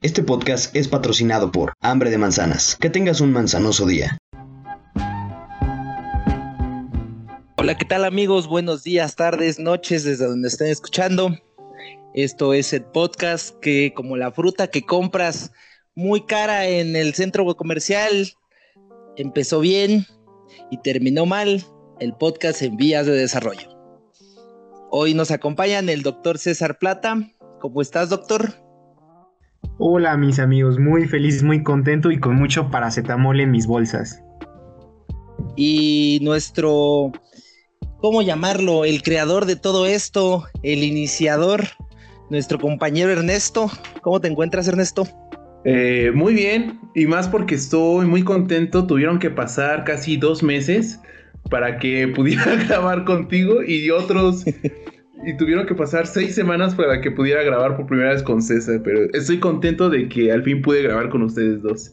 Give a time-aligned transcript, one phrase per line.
[0.00, 2.76] Este podcast es patrocinado por Hambre de Manzanas.
[2.76, 4.16] Que tengas un manzanoso día.
[7.56, 8.46] Hola, ¿qué tal amigos?
[8.46, 11.36] Buenos días, tardes, noches, desde donde estén escuchando.
[12.14, 15.50] Esto es el podcast que, como la fruta que compras
[15.96, 18.34] muy cara en el centro comercial,
[19.16, 20.06] empezó bien
[20.70, 21.66] y terminó mal.
[21.98, 23.68] El podcast en vías de desarrollo.
[24.92, 27.32] Hoy nos acompañan el doctor César Plata.
[27.58, 28.67] ¿Cómo estás, doctor?
[29.80, 34.20] Hola mis amigos, muy feliz, muy contento y con mucho paracetamol en mis bolsas.
[35.54, 37.12] Y nuestro,
[37.98, 38.84] ¿cómo llamarlo?
[38.84, 41.62] El creador de todo esto, el iniciador,
[42.28, 43.70] nuestro compañero Ernesto.
[44.02, 45.06] ¿Cómo te encuentras, Ernesto?
[45.64, 48.84] Eh, muy bien, y más porque estoy muy contento.
[48.84, 51.00] Tuvieron que pasar casi dos meses
[51.50, 54.44] para que pudiera grabar contigo y otros
[55.24, 58.80] y tuvieron que pasar seis semanas para que pudiera grabar por primera vez con César,
[58.82, 61.92] pero estoy contento de que al fin pude grabar con ustedes dos.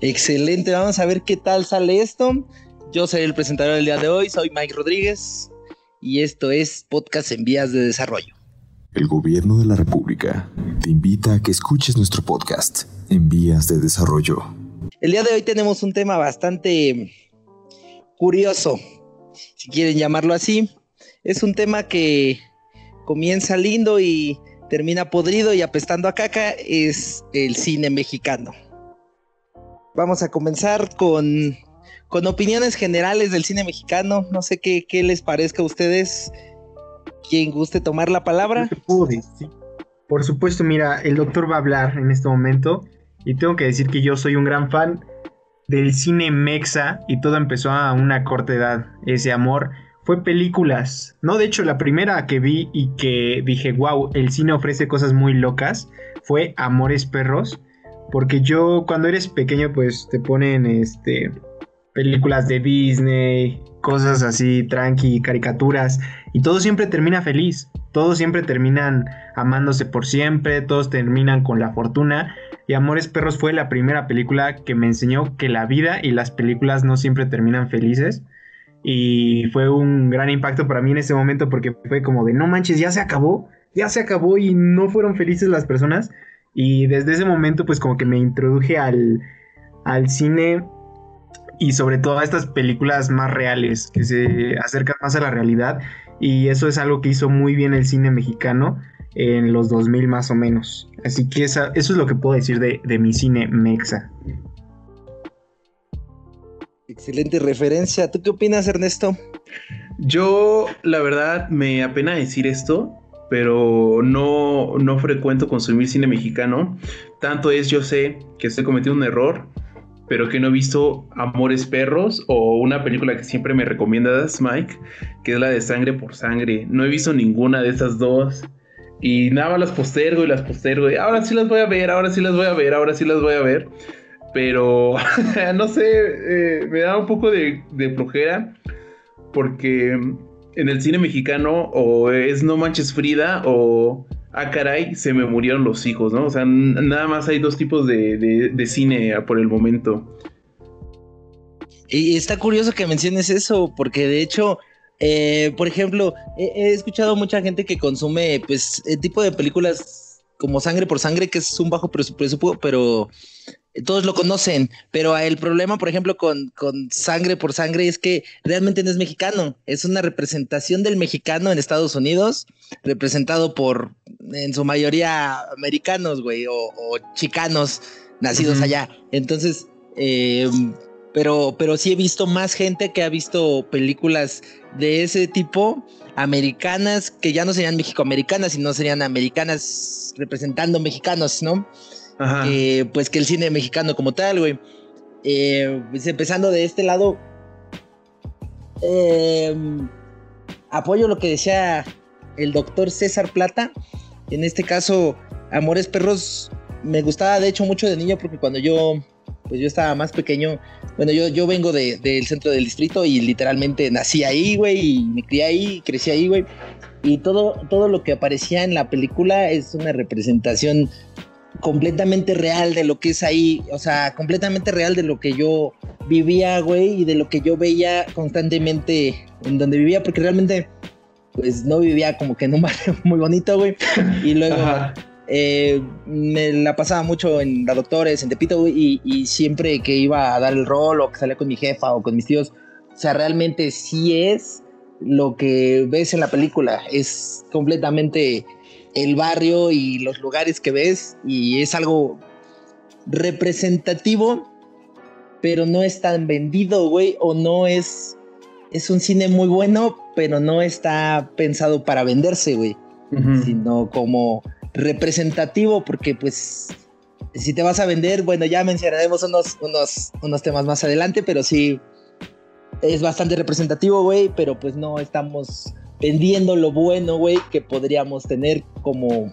[0.00, 2.46] Excelente, vamos a ver qué tal sale esto.
[2.92, 5.50] Yo soy el presentador del día de hoy, soy Mike Rodríguez
[6.00, 8.34] y esto es Podcast en Vías de Desarrollo.
[8.94, 13.78] El Gobierno de la República te invita a que escuches nuestro podcast en Vías de
[13.78, 14.42] Desarrollo.
[15.00, 17.12] El día de hoy tenemos un tema bastante
[18.16, 18.78] curioso,
[19.34, 20.70] si quieren llamarlo así,
[21.28, 22.40] es un tema que
[23.04, 24.40] comienza lindo y
[24.70, 28.52] termina podrido y apestando a caca, es el cine mexicano.
[29.94, 31.54] Vamos a comenzar con,
[32.08, 34.24] con opiniones generales del cine mexicano.
[34.32, 36.32] No sé qué, qué les parezca a ustedes.
[37.28, 38.70] Quien guste tomar la palabra.
[40.08, 42.86] Por supuesto, mira, el doctor va a hablar en este momento
[43.26, 45.04] y tengo que decir que yo soy un gran fan
[45.66, 49.72] del cine mexa y todo empezó a una corta edad, ese amor
[50.08, 51.18] fue películas.
[51.20, 55.12] No, de hecho, la primera que vi y que dije, wow, el cine ofrece cosas
[55.12, 55.90] muy locas,
[56.22, 57.60] fue Amores Perros.
[58.10, 61.30] Porque yo, cuando eres pequeño, pues te ponen este
[61.92, 66.00] películas de Disney, cosas así, tranqui, caricaturas,
[66.32, 67.70] y todo siempre termina feliz.
[67.92, 69.04] Todos siempre terminan
[69.36, 72.34] amándose por siempre, todos terminan con la fortuna.
[72.66, 76.30] Y Amores Perros fue la primera película que me enseñó que la vida y las
[76.30, 78.22] películas no siempre terminan felices
[78.82, 82.46] y fue un gran impacto para mí en ese momento porque fue como de no
[82.46, 86.10] manches, ya se acabó, ya se acabó y no fueron felices las personas.
[86.54, 89.20] Y desde ese momento pues como que me introduje al,
[89.84, 90.64] al cine
[91.58, 95.80] y sobre todo a estas películas más reales, que se acercan más a la realidad.
[96.20, 98.78] Y eso es algo que hizo muy bien el cine mexicano
[99.14, 100.90] en los 2000 más o menos.
[101.04, 104.10] Así que eso es lo que puedo decir de, de mi cine mexa.
[106.90, 108.10] Excelente referencia.
[108.10, 109.14] ¿Tú qué opinas, Ernesto?
[109.98, 112.94] Yo, la verdad, me apena decir esto,
[113.28, 116.78] pero no, no frecuento consumir cine mexicano.
[117.20, 119.46] Tanto es, yo sé que estoy cometiendo un error,
[120.08, 124.78] pero que no he visto Amores Perros o una película que siempre me recomiendas, Mike,
[125.24, 126.66] que es la de Sangre por Sangre.
[126.70, 128.42] No he visto ninguna de esas dos.
[129.02, 130.90] Y nada más las postergo y las postergo.
[130.90, 133.04] Y ahora sí las voy a ver, ahora sí las voy a ver, ahora sí
[133.04, 133.68] las voy a ver
[134.38, 134.94] pero
[135.56, 138.54] no sé, eh, me da un poco de, de, flojera
[139.32, 145.24] porque en el cine mexicano o es No Manches Frida o Ah caray, se me
[145.24, 146.26] murieron los hijos, ¿no?
[146.26, 150.16] O sea, nada más hay dos tipos de, de, cine por el momento.
[151.88, 154.60] Y está curioso que menciones eso, porque de hecho,
[155.00, 160.22] eh, por ejemplo, he, he, escuchado mucha gente que consume, pues, el tipo de películas
[160.36, 163.08] como Sangre por Sangre, que es un bajo presupuesto, pero
[163.84, 168.24] todos lo conocen, pero el problema, por ejemplo, con, con, Sangre por Sangre es que
[168.44, 172.46] realmente no es mexicano, es una representación del mexicano en Estados Unidos,
[172.82, 173.92] representado por,
[174.32, 176.72] en su mayoría, americanos, güey, o,
[177.14, 177.82] chicanos
[178.20, 178.88] nacidos allá.
[179.12, 180.50] Entonces, eh,
[181.14, 184.42] pero, pero sí he visto más gente que ha visto películas
[184.78, 185.84] de ese tipo,
[186.16, 191.66] americanas, que ya no serían mexicoamericanas, sino serían americanas representando mexicanos, ¿no?
[192.92, 194.58] Pues que el cine mexicano como tal, güey.
[195.24, 197.18] Eh, pues empezando de este lado,
[198.82, 199.88] em,
[200.70, 201.84] apoyo lo que decía
[202.36, 203.72] el doctor César Plata.
[204.30, 205.16] En este caso,
[205.50, 206.50] Amores Perros
[206.82, 208.94] me gustaba de hecho mucho de niño porque cuando yo
[209.48, 210.60] pues yo estaba más pequeño,
[210.96, 215.22] bueno, yo, yo vengo del centro del distrito y literalmente nací ahí, güey, y me
[215.22, 216.44] crié ahí, crecí ahí, güey.
[217.02, 220.90] Y todo, todo lo que aparecía en la película es una representación
[221.60, 225.72] completamente real de lo que es ahí, o sea, completamente real de lo que yo
[226.08, 230.68] vivía, güey, y de lo que yo veía constantemente en donde vivía, porque realmente,
[231.32, 233.76] pues no vivía como que en un barrio muy bonito, güey,
[234.24, 234.56] y luego,
[235.26, 240.34] eh, me la pasaba mucho en la doctores, en Tepito, güey, y, siempre que iba
[240.34, 242.52] a dar el rol o que salía con mi jefa o con mis tíos,
[242.92, 244.62] o sea, realmente sí es
[245.00, 248.44] lo que ves en la película, es completamente
[248.94, 252.18] el barrio y los lugares que ves y es algo
[253.06, 254.50] representativo,
[255.40, 258.14] pero no es tan vendido, güey, o no es...
[258.70, 262.76] Es un cine muy bueno, pero no está pensado para venderse, güey.
[263.42, 264.42] Sino como
[264.74, 266.68] representativo, porque pues
[267.34, 271.42] si te vas a vender, bueno, ya mencionaremos unos, unos, unos temas más adelante, pero
[271.42, 271.80] sí
[272.82, 278.62] es bastante representativo, güey, pero pues no estamos vendiendo lo bueno, güey, que podríamos tener
[278.82, 279.32] como...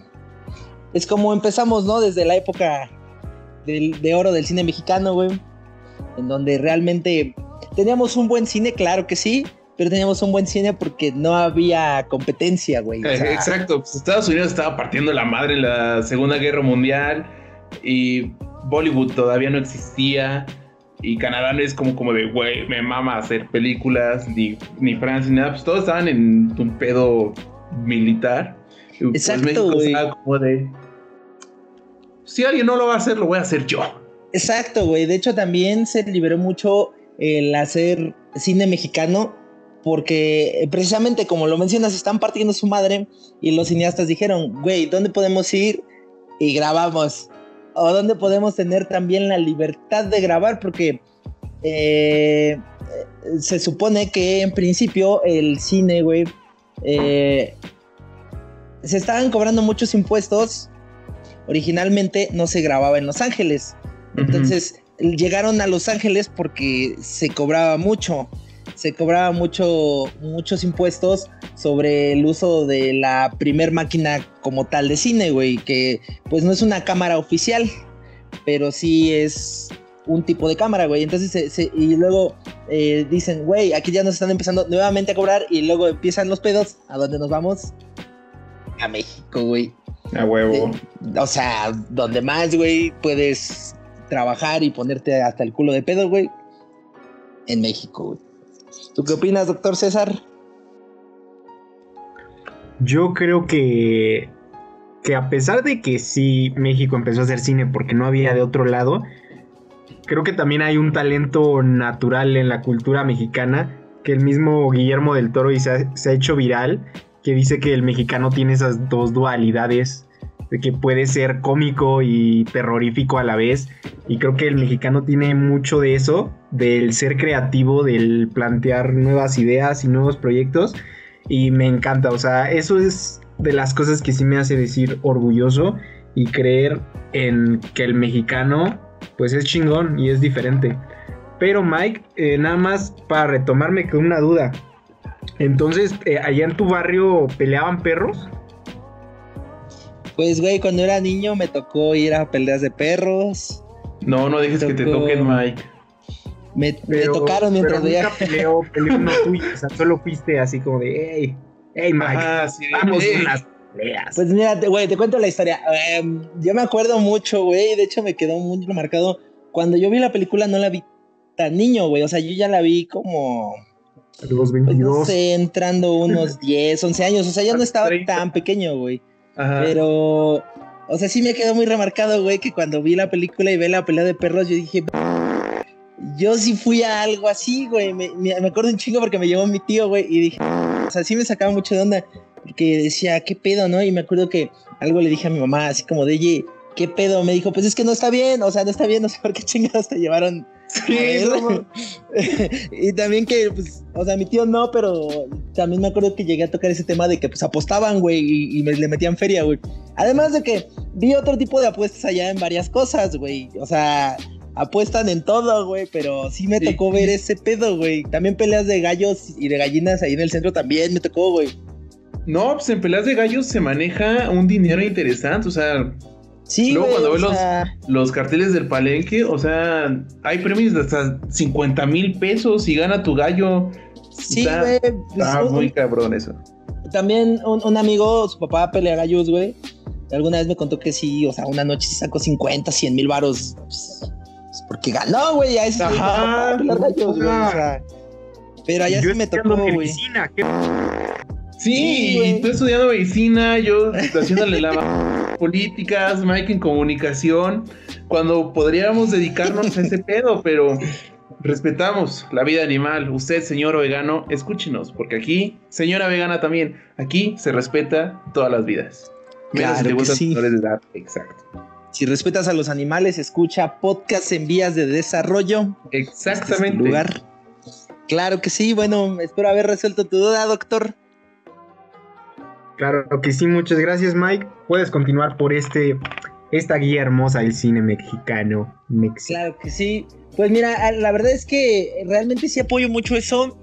[0.92, 2.00] Es como empezamos, ¿no?
[2.00, 2.90] Desde la época
[3.66, 5.40] de oro del cine mexicano, güey,
[6.16, 7.34] en donde realmente
[7.74, 9.44] teníamos un buen cine, claro que sí,
[9.76, 13.02] pero teníamos un buen cine porque no había competencia, güey.
[13.04, 17.26] Exacto, pues Estados Unidos estaba partiendo la madre en la Segunda Guerra Mundial
[17.82, 18.32] y
[18.66, 20.46] Bollywood todavía no existía
[21.02, 25.30] y Canadá no es como, como de, güey, me mama hacer películas, ni, ni Francia,
[25.30, 27.34] ni nada, pues todos estaban en un pedo
[27.84, 28.56] militar.
[28.98, 29.70] Pues, Exacto,
[30.24, 30.68] como de,
[32.26, 33.80] si alguien no lo va a hacer, lo voy a hacer yo.
[34.32, 35.06] Exacto, güey.
[35.06, 39.34] De hecho, también se liberó mucho el hacer cine mexicano
[39.82, 43.06] porque eh, precisamente como lo mencionas, están partiendo su madre
[43.40, 45.82] y los cineastas dijeron, güey, ¿dónde podemos ir?
[46.40, 47.30] Y grabamos.
[47.76, 51.00] O dónde podemos tener también la libertad de grabar, porque
[51.62, 52.58] eh,
[53.38, 56.24] se supone que en principio el cine, güey,
[56.82, 57.54] eh,
[58.82, 60.70] se estaban cobrando muchos impuestos.
[61.48, 63.76] Originalmente no se grababa en Los Ángeles.
[64.16, 68.28] Entonces llegaron a Los Ángeles porque se cobraba mucho
[68.76, 74.96] se cobraba mucho, muchos impuestos sobre el uso de la primer máquina como tal de
[74.98, 77.68] cine, güey, que pues no es una cámara oficial,
[78.44, 79.70] pero sí es
[80.06, 81.02] un tipo de cámara, güey.
[81.02, 82.36] Entonces, y luego
[82.68, 86.40] eh, dicen, güey, aquí ya nos están empezando nuevamente a cobrar y luego empiezan los
[86.40, 86.76] pedos.
[86.88, 87.72] ¿A dónde nos vamos?
[88.78, 89.72] A México, güey.
[90.14, 90.70] A huevo.
[91.18, 93.74] o sea, donde más, güey, puedes
[94.10, 96.30] trabajar y ponerte hasta el culo de pedo, güey.
[97.46, 98.25] En México, güey.
[98.94, 100.12] ¿Tú qué opinas, doctor César?
[102.80, 104.28] Yo creo que,
[105.02, 108.42] que a pesar de que sí México empezó a hacer cine porque no había de
[108.42, 109.02] otro lado,
[110.06, 115.14] creo que también hay un talento natural en la cultura mexicana que el mismo Guillermo
[115.14, 116.80] del Toro y se ha hecho viral,
[117.24, 120.05] que dice que el mexicano tiene esas dos dualidades de
[120.50, 123.68] que puede ser cómico y terrorífico a la vez.
[124.08, 129.38] Y creo que el mexicano tiene mucho de eso, del ser creativo, del plantear nuevas
[129.38, 130.74] ideas y nuevos proyectos.
[131.28, 134.98] Y me encanta, o sea, eso es de las cosas que sí me hace decir
[135.02, 135.76] orgulloso
[136.14, 136.80] y creer
[137.12, 138.80] en que el mexicano
[139.18, 140.76] pues es chingón y es diferente.
[141.38, 144.52] Pero Mike, eh, nada más para retomarme con una duda.
[145.38, 148.28] Entonces, eh, allá en tu barrio peleaban perros?
[150.16, 153.62] Pues, güey, cuando era niño me tocó ir a peleas de perros.
[154.00, 155.62] No, no dejes que te toquen, Mike.
[156.54, 160.78] Me, tocaron mientras pero nunca peleó, peleó no tuyo, o sea, solo fuiste así como
[160.78, 161.36] de, hey,
[161.74, 162.14] hey, Mike,
[162.72, 163.46] vamos a unas
[163.76, 164.14] peleas.
[164.14, 165.60] Pues mira, güey, te cuento la historia.
[165.90, 169.18] Em, yo me acuerdo mucho, güey, de hecho me quedó muy marcado.
[169.52, 170.82] Cuando yo vi la película no la vi
[171.36, 173.54] tan niño, güey, o sea, yo ya la vi como...
[174.26, 174.64] los 22.
[174.64, 178.78] Pues, no sé, entrando unos 10, 11 años, o sea, ya no estaba tan pequeño,
[178.78, 179.02] güey.
[179.36, 180.42] Pero,
[180.88, 183.68] o sea, sí me quedó muy remarcado, güey, que cuando vi la película y ve
[183.68, 184.82] la pelea de perros, yo dije,
[186.16, 187.92] yo sí fui a algo así, güey.
[187.92, 191.04] Me, me, acuerdo un chingo porque me llevó mi tío, güey, y dije, o sea,
[191.04, 192.04] sí me sacaba mucho de onda,
[192.42, 193.82] porque decía, ¿qué pedo, no?
[193.82, 194.50] Y me acuerdo que
[194.80, 197.22] algo le dije a mi mamá, así como de, ¿qué pedo?
[197.24, 199.18] Me dijo, pues es que no está bien, o sea, no está bien, no sé
[199.20, 200.46] por qué chingados te llevaron
[200.86, 201.24] Sí,
[202.72, 206.44] y también que, pues, o sea, mi tío no, pero también me acuerdo que llegué
[206.44, 209.58] a tocar ese tema de que, pues, apostaban, güey, y, me, le metían feria, güey.
[209.96, 213.48] Además de que vi otro tipo de apuestas allá en varias cosas, güey.
[213.58, 214.16] O sea,
[214.56, 218.02] apuestan en todo, güey, pero sí me tocó ver ese pedo, güey.
[218.04, 221.48] También peleas de gallos y de gallinas ahí en el centro también me tocó, güey.
[222.26, 225.94] No, pues en peleas de gallos se maneja un dinero interesante, o sea,
[226.46, 227.22] Sí, Luego cuando ves
[227.88, 233.02] los, carteles del palenque, o sea, hay premios de hasta 50 mil pesos y gana
[233.02, 233.70] tu gallo.
[234.16, 234.78] Sí, güey.
[234.80, 236.32] Pues, está, muy cabrón eso.
[236.92, 239.56] También un, amigo, su papá pelea gallos, güey.
[240.12, 243.08] Alguna vez me contó que sí, o sea, una noche sí sacó 50, 100 mil
[243.08, 243.56] varos.
[243.58, 244.12] Pues,
[244.68, 245.54] porque ganó, güey.
[245.54, 246.56] Ya es Ajá.
[246.58, 247.28] gallos, güey.
[247.28, 247.82] O sea,
[248.66, 249.90] pero allá sí me tocó, güey.
[250.36, 250.44] ¿Qué?
[251.66, 257.64] Sí, y tú estudiando medicina, yo haciéndole la políticas, Mike en comunicación,
[258.08, 260.78] cuando podríamos dedicarnos a ese pedo, pero
[261.40, 263.10] respetamos la vida animal.
[263.10, 269.10] Usted, señor vegano, escúchenos, porque aquí, señora vegana también, aquí se respeta todas las vidas.
[269.52, 270.34] Menos Claro si te sí.
[270.34, 270.80] de edad.
[270.94, 271.66] Exacto.
[271.90, 275.76] Si respetas a los animales, escucha podcast en vías de desarrollo.
[275.90, 276.76] Este es Exactamente.
[276.76, 277.22] lugar.
[278.06, 278.74] Claro que sí.
[278.74, 280.94] Bueno, espero haber resuelto tu duda, doctor.
[282.76, 284.46] Claro que sí, muchas gracias Mike.
[284.68, 285.98] Puedes continuar por este
[286.52, 288.72] esta guía hermosa del cine mexicano.
[288.88, 290.06] Mex- Claro que sí.
[290.36, 293.58] Pues mira, la verdad es que realmente sí apoyo mucho eso.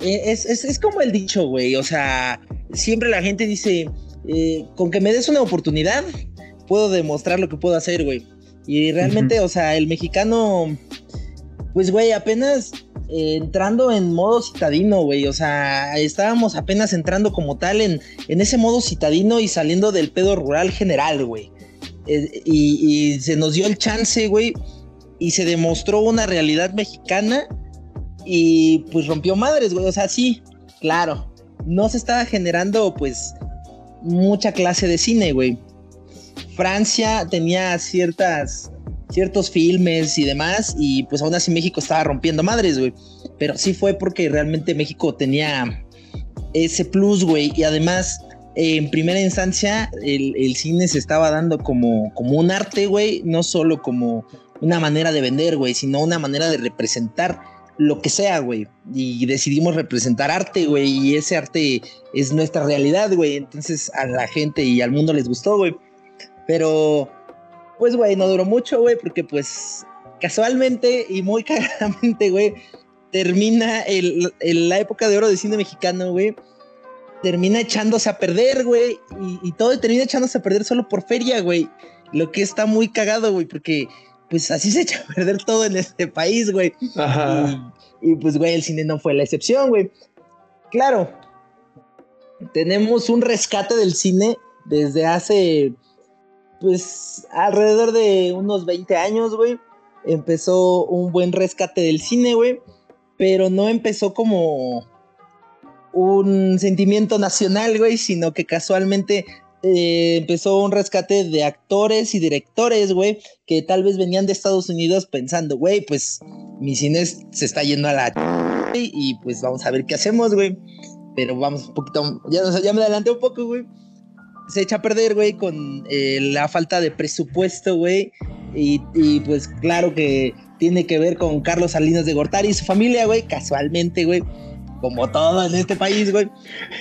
[0.00, 1.76] Eh, Es, es- es como el dicho, güey.
[1.76, 2.40] O sea,
[2.72, 3.88] siempre la gente dice,
[4.28, 6.04] eh, con que me des una oportunidad,
[6.66, 8.26] puedo demostrar lo que puedo hacer, güey.
[8.66, 10.76] Y realmente, o sea, el mexicano,
[11.72, 12.72] pues, güey, apenas
[13.08, 15.26] eh, entrando en modo citadino, güey.
[15.26, 20.10] O sea, estábamos apenas entrando como tal en, en ese modo citadino y saliendo del
[20.10, 21.50] pedo rural general, güey.
[22.06, 24.52] Eh, y, y se nos dio el chance, güey,
[25.18, 27.46] y se demostró una realidad mexicana
[28.24, 29.86] y pues rompió madres, güey.
[29.86, 30.42] O sea, sí,
[30.80, 31.32] claro,
[31.66, 33.34] no se estaba generando pues
[34.02, 35.58] mucha clase de cine, güey.
[36.56, 38.70] Francia tenía ciertas
[39.10, 42.92] ciertos filmes y demás y pues aún así México estaba rompiendo madres, güey.
[43.38, 45.84] Pero sí fue porque realmente México tenía
[46.54, 48.20] ese plus, güey, y además
[48.54, 53.42] en primera instancia el, el cine se estaba dando como, como un arte, güey, no
[53.42, 54.26] solo como
[54.60, 57.40] una manera de vender, güey, sino una manera de representar
[57.78, 58.66] lo que sea, güey.
[58.92, 61.80] Y decidimos representar arte, güey, y ese arte
[62.12, 63.36] es nuestra realidad, güey.
[63.36, 65.74] Entonces a la gente y al mundo les gustó, güey.
[66.46, 67.08] Pero,
[67.78, 69.86] pues, güey, no duró mucho, güey, porque pues
[70.20, 72.54] casualmente y muy cagadamente, güey,
[73.12, 76.34] termina el- el- la época de oro del cine mexicano, güey.
[77.22, 78.98] Termina echándose a perder, güey.
[79.20, 81.68] Y, y todo termina echándose a perder solo por feria, güey.
[82.12, 83.88] Lo que está muy cagado, güey, porque
[84.30, 86.74] pues así se echa a perder todo en este país, güey.
[86.96, 87.72] Ajá.
[88.00, 89.90] Y, y, pues, güey, el cine no fue la excepción, güey.
[90.70, 91.10] Claro,
[92.52, 95.72] tenemos un rescate del cine desde hace,
[96.60, 99.58] pues, alrededor de unos 20 años, güey.
[100.04, 102.60] Empezó un buen rescate del cine, güey.
[103.16, 104.86] Pero no empezó como
[105.92, 109.24] un sentimiento nacional, güey, sino que casualmente
[109.62, 114.68] eh, empezó un rescate de actores y directores, güey, que tal vez venían de Estados
[114.68, 116.20] Unidos pensando, güey, pues
[116.60, 118.12] mi cine se está yendo a la
[118.74, 120.56] y pues vamos a ver qué hacemos, güey.
[121.16, 123.66] Pero vamos un poquito, ya, ya me adelanté un poco, güey.
[124.48, 128.12] Se echa a perder, güey, con eh, la falta de presupuesto, güey.
[128.54, 132.64] Y, y, pues claro que tiene que ver con Carlos Salinas de Gortari y su
[132.64, 134.22] familia, güey, casualmente, güey.
[134.80, 136.28] Como todo en este país, güey.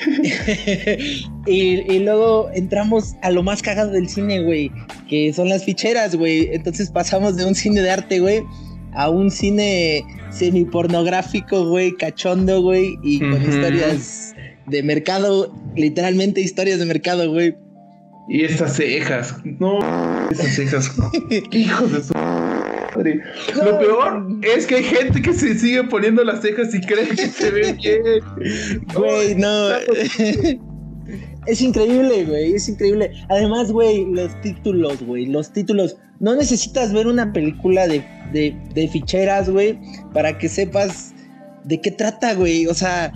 [1.47, 4.71] y, y luego entramos a lo más cagado del cine, güey,
[5.09, 6.50] que son las ficheras, güey.
[6.53, 8.43] Entonces pasamos de un cine de arte, güey,
[8.93, 14.36] a un cine semi-pornográfico, güey, cachondo, güey, y con historias
[14.67, 17.55] de mercado, literalmente historias de mercado, güey.
[18.29, 19.36] Y estas cejas.
[19.59, 19.79] No,
[20.29, 20.91] esas cejas.
[21.51, 23.21] Hijos de su madre.
[23.55, 27.27] Lo peor es que hay gente que se sigue poniendo las cejas y cree que
[27.27, 28.83] se ve bien.
[28.93, 29.69] Güey, no.
[31.47, 33.09] Es increíble, güey, es increíble.
[33.29, 35.95] Además, güey, los títulos, güey, los títulos.
[36.19, 39.79] No necesitas ver una película de, de, de ficheras, güey,
[40.13, 41.13] para que sepas
[41.63, 42.67] de qué trata, güey.
[42.67, 43.13] O sea,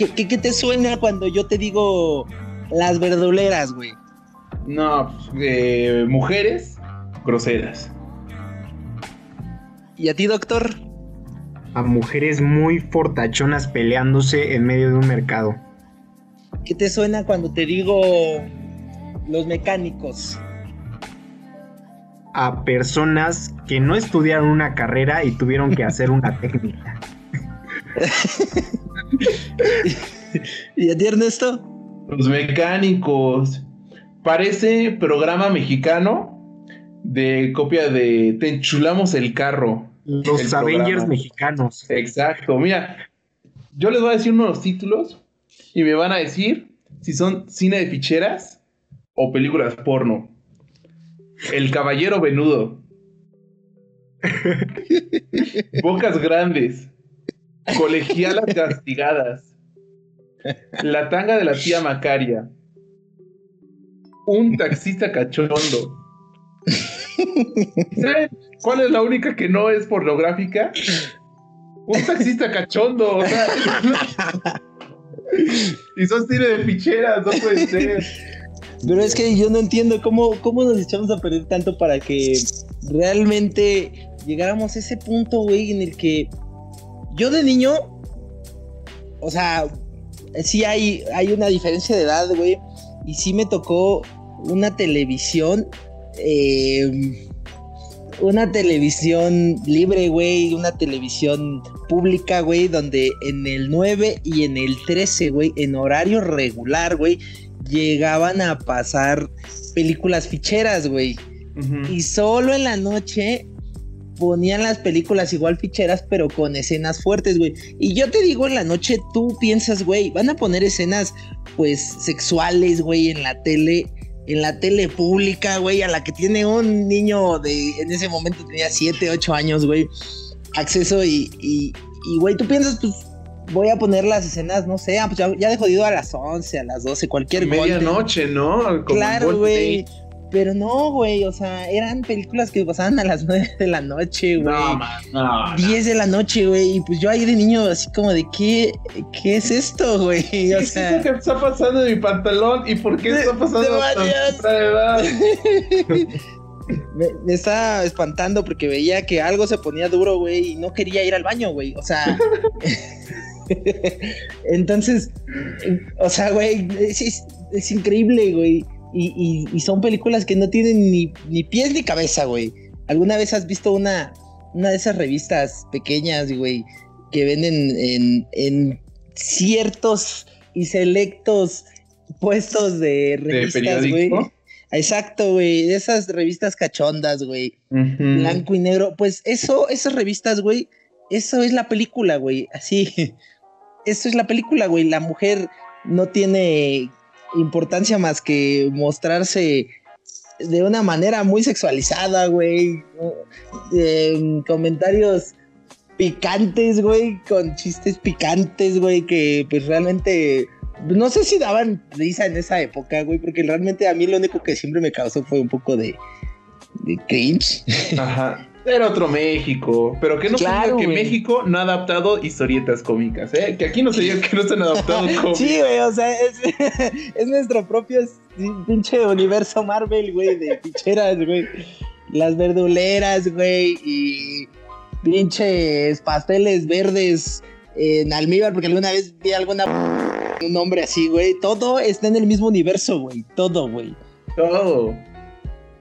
[0.00, 2.26] ¿qué, qué, qué te suena cuando yo te digo
[2.70, 3.92] las verduleras, güey?
[4.66, 6.78] No, pues, eh, mujeres
[7.24, 7.92] groseras.
[9.96, 10.70] ¿Y a ti, doctor?
[11.74, 15.54] A mujeres muy fortachonas peleándose en medio de un mercado.
[16.64, 18.00] ¿Qué te suena cuando te digo
[19.28, 20.40] los mecánicos?
[22.32, 26.98] A personas que no estudiaron una carrera y tuvieron que hacer una técnica.
[30.76, 32.06] ¿Y a ti, Ernesto?
[32.08, 33.62] Los mecánicos.
[34.22, 36.66] Parece programa mexicano
[37.04, 39.88] de copia de Te enchulamos el carro.
[40.04, 41.06] Los El Avengers programa.
[41.06, 41.90] mexicanos.
[41.90, 42.58] Exacto.
[42.58, 42.96] Mira,
[43.76, 45.22] yo les voy a decir unos títulos
[45.74, 46.68] y me van a decir
[47.00, 48.62] si son cine de ficheras
[49.14, 50.28] o películas porno.
[51.52, 52.82] El caballero venudo.
[55.82, 56.88] Bocas grandes.
[57.76, 59.56] Colegialas castigadas.
[60.82, 62.48] La tanga de la tía Macaria.
[64.26, 65.96] Un taxista cachondo.
[68.00, 68.30] ¿Saben
[68.62, 70.72] cuál es la única que no es pornográfica?
[71.86, 73.18] Un taxista cachondo.
[73.18, 73.46] O sea,
[75.96, 78.04] Y son cine de ficheras, no puede ser.
[78.86, 82.40] Pero es que yo no entiendo cómo, cómo nos echamos a perder tanto para que
[82.90, 86.28] realmente llegáramos a ese punto, güey, en el que
[87.20, 87.74] yo de niño,
[89.20, 89.68] o sea,
[90.42, 92.58] sí hay, hay una diferencia de edad, güey,
[93.06, 94.00] y sí me tocó
[94.44, 95.66] una televisión,
[96.16, 97.28] eh,
[98.22, 104.74] una televisión libre, güey, una televisión pública, güey, donde en el 9 y en el
[104.86, 107.18] 13, güey, en horario regular, güey,
[107.68, 109.30] llegaban a pasar
[109.74, 111.16] películas ficheras, güey.
[111.90, 113.46] Y solo en la noche
[114.20, 117.54] ponían las películas igual ficheras, pero con escenas fuertes, güey.
[117.80, 121.14] Y yo te digo, en la noche tú piensas, güey, van a poner escenas,
[121.56, 123.86] pues, sexuales, güey, en la tele,
[124.26, 128.46] en la tele pública, güey, a la que tiene un niño de, en ese momento
[128.46, 129.88] tenía 7, 8 años, güey,
[130.54, 131.72] acceso y, y,
[132.18, 132.94] güey, tú piensas, pues,
[133.52, 136.14] voy a poner las escenas, no sé, ah, pues ya, ya de jodido a las
[136.14, 138.84] 11, a las 12, cualquier Medianoche, ¿no?
[138.84, 139.84] claro, güey.
[140.30, 144.36] Pero no, güey, o sea, eran películas que pasaban a las 9 de la noche,
[144.36, 144.54] güey.
[144.54, 144.78] No,
[145.12, 146.76] no, 10 de la noche, güey.
[146.76, 148.72] Y pues yo ahí de niño, así como de, ¿qué,
[149.12, 150.54] qué es esto, güey?
[150.54, 152.68] O sea, ¿Qué es está pasando en mi pantalón?
[152.68, 155.02] ¿Y por qué está pasando edad?
[156.94, 161.04] me, me estaba espantando porque veía que algo se ponía duro, güey, y no quería
[161.04, 161.74] ir al baño, güey.
[161.76, 162.18] O sea.
[164.44, 165.10] Entonces,
[165.98, 168.64] o sea, güey, es, es increíble, güey.
[168.92, 172.52] Y, son películas que no tienen ni, ni pies ni cabeza, güey.
[172.88, 174.12] ¿Alguna vez has visto una,
[174.54, 176.64] una de esas revistas pequeñas, güey,
[177.12, 178.80] que venden en, en
[179.14, 181.64] ciertos y selectos
[182.18, 184.10] puestos de revistas, güey?
[184.72, 185.66] Exacto, güey.
[185.66, 187.58] De esas revistas cachondas, güey.
[187.70, 188.94] Blanco y negro.
[188.96, 190.68] Pues eso, esas revistas, güey.
[191.10, 192.48] Eso es la película, güey.
[192.52, 193.14] Así.
[193.86, 194.84] Eso es la película, güey.
[194.84, 195.48] La mujer
[195.84, 196.90] no tiene
[197.34, 199.68] importancia más que mostrarse
[200.38, 202.82] de una manera muy sexualizada, güey.
[204.46, 205.34] comentarios
[205.96, 210.48] picantes, güey, con chistes picantes, güey, que pues realmente
[210.86, 214.42] no sé si daban risa en esa época, güey, porque realmente a mí lo único
[214.42, 215.94] que siempre me causó fue un poco de,
[216.86, 217.64] de cringe.
[217.98, 218.49] Ajá.
[218.70, 219.96] Era otro México.
[220.00, 223.56] Pero que no claro, que México no ha adaptado historietas cómicas, ¿eh?
[223.58, 225.38] Que aquí no se diga que no se han adaptado cómicas.
[225.38, 228.00] Sí, güey, o sea, es, nuestro propio
[228.66, 231.48] pinche universo Marvel, güey, de picheras, güey.
[232.12, 234.48] Las verduleras, güey, y
[235.02, 237.42] pinches pasteles verdes
[237.76, 239.64] en almíbar, porque alguna vez vi alguna
[240.44, 241.34] un nombre así, güey.
[241.40, 243.24] Todo está en el mismo universo, güey.
[243.34, 243.94] Todo, güey.
[244.36, 244.88] Todo.
[244.88, 244.96] O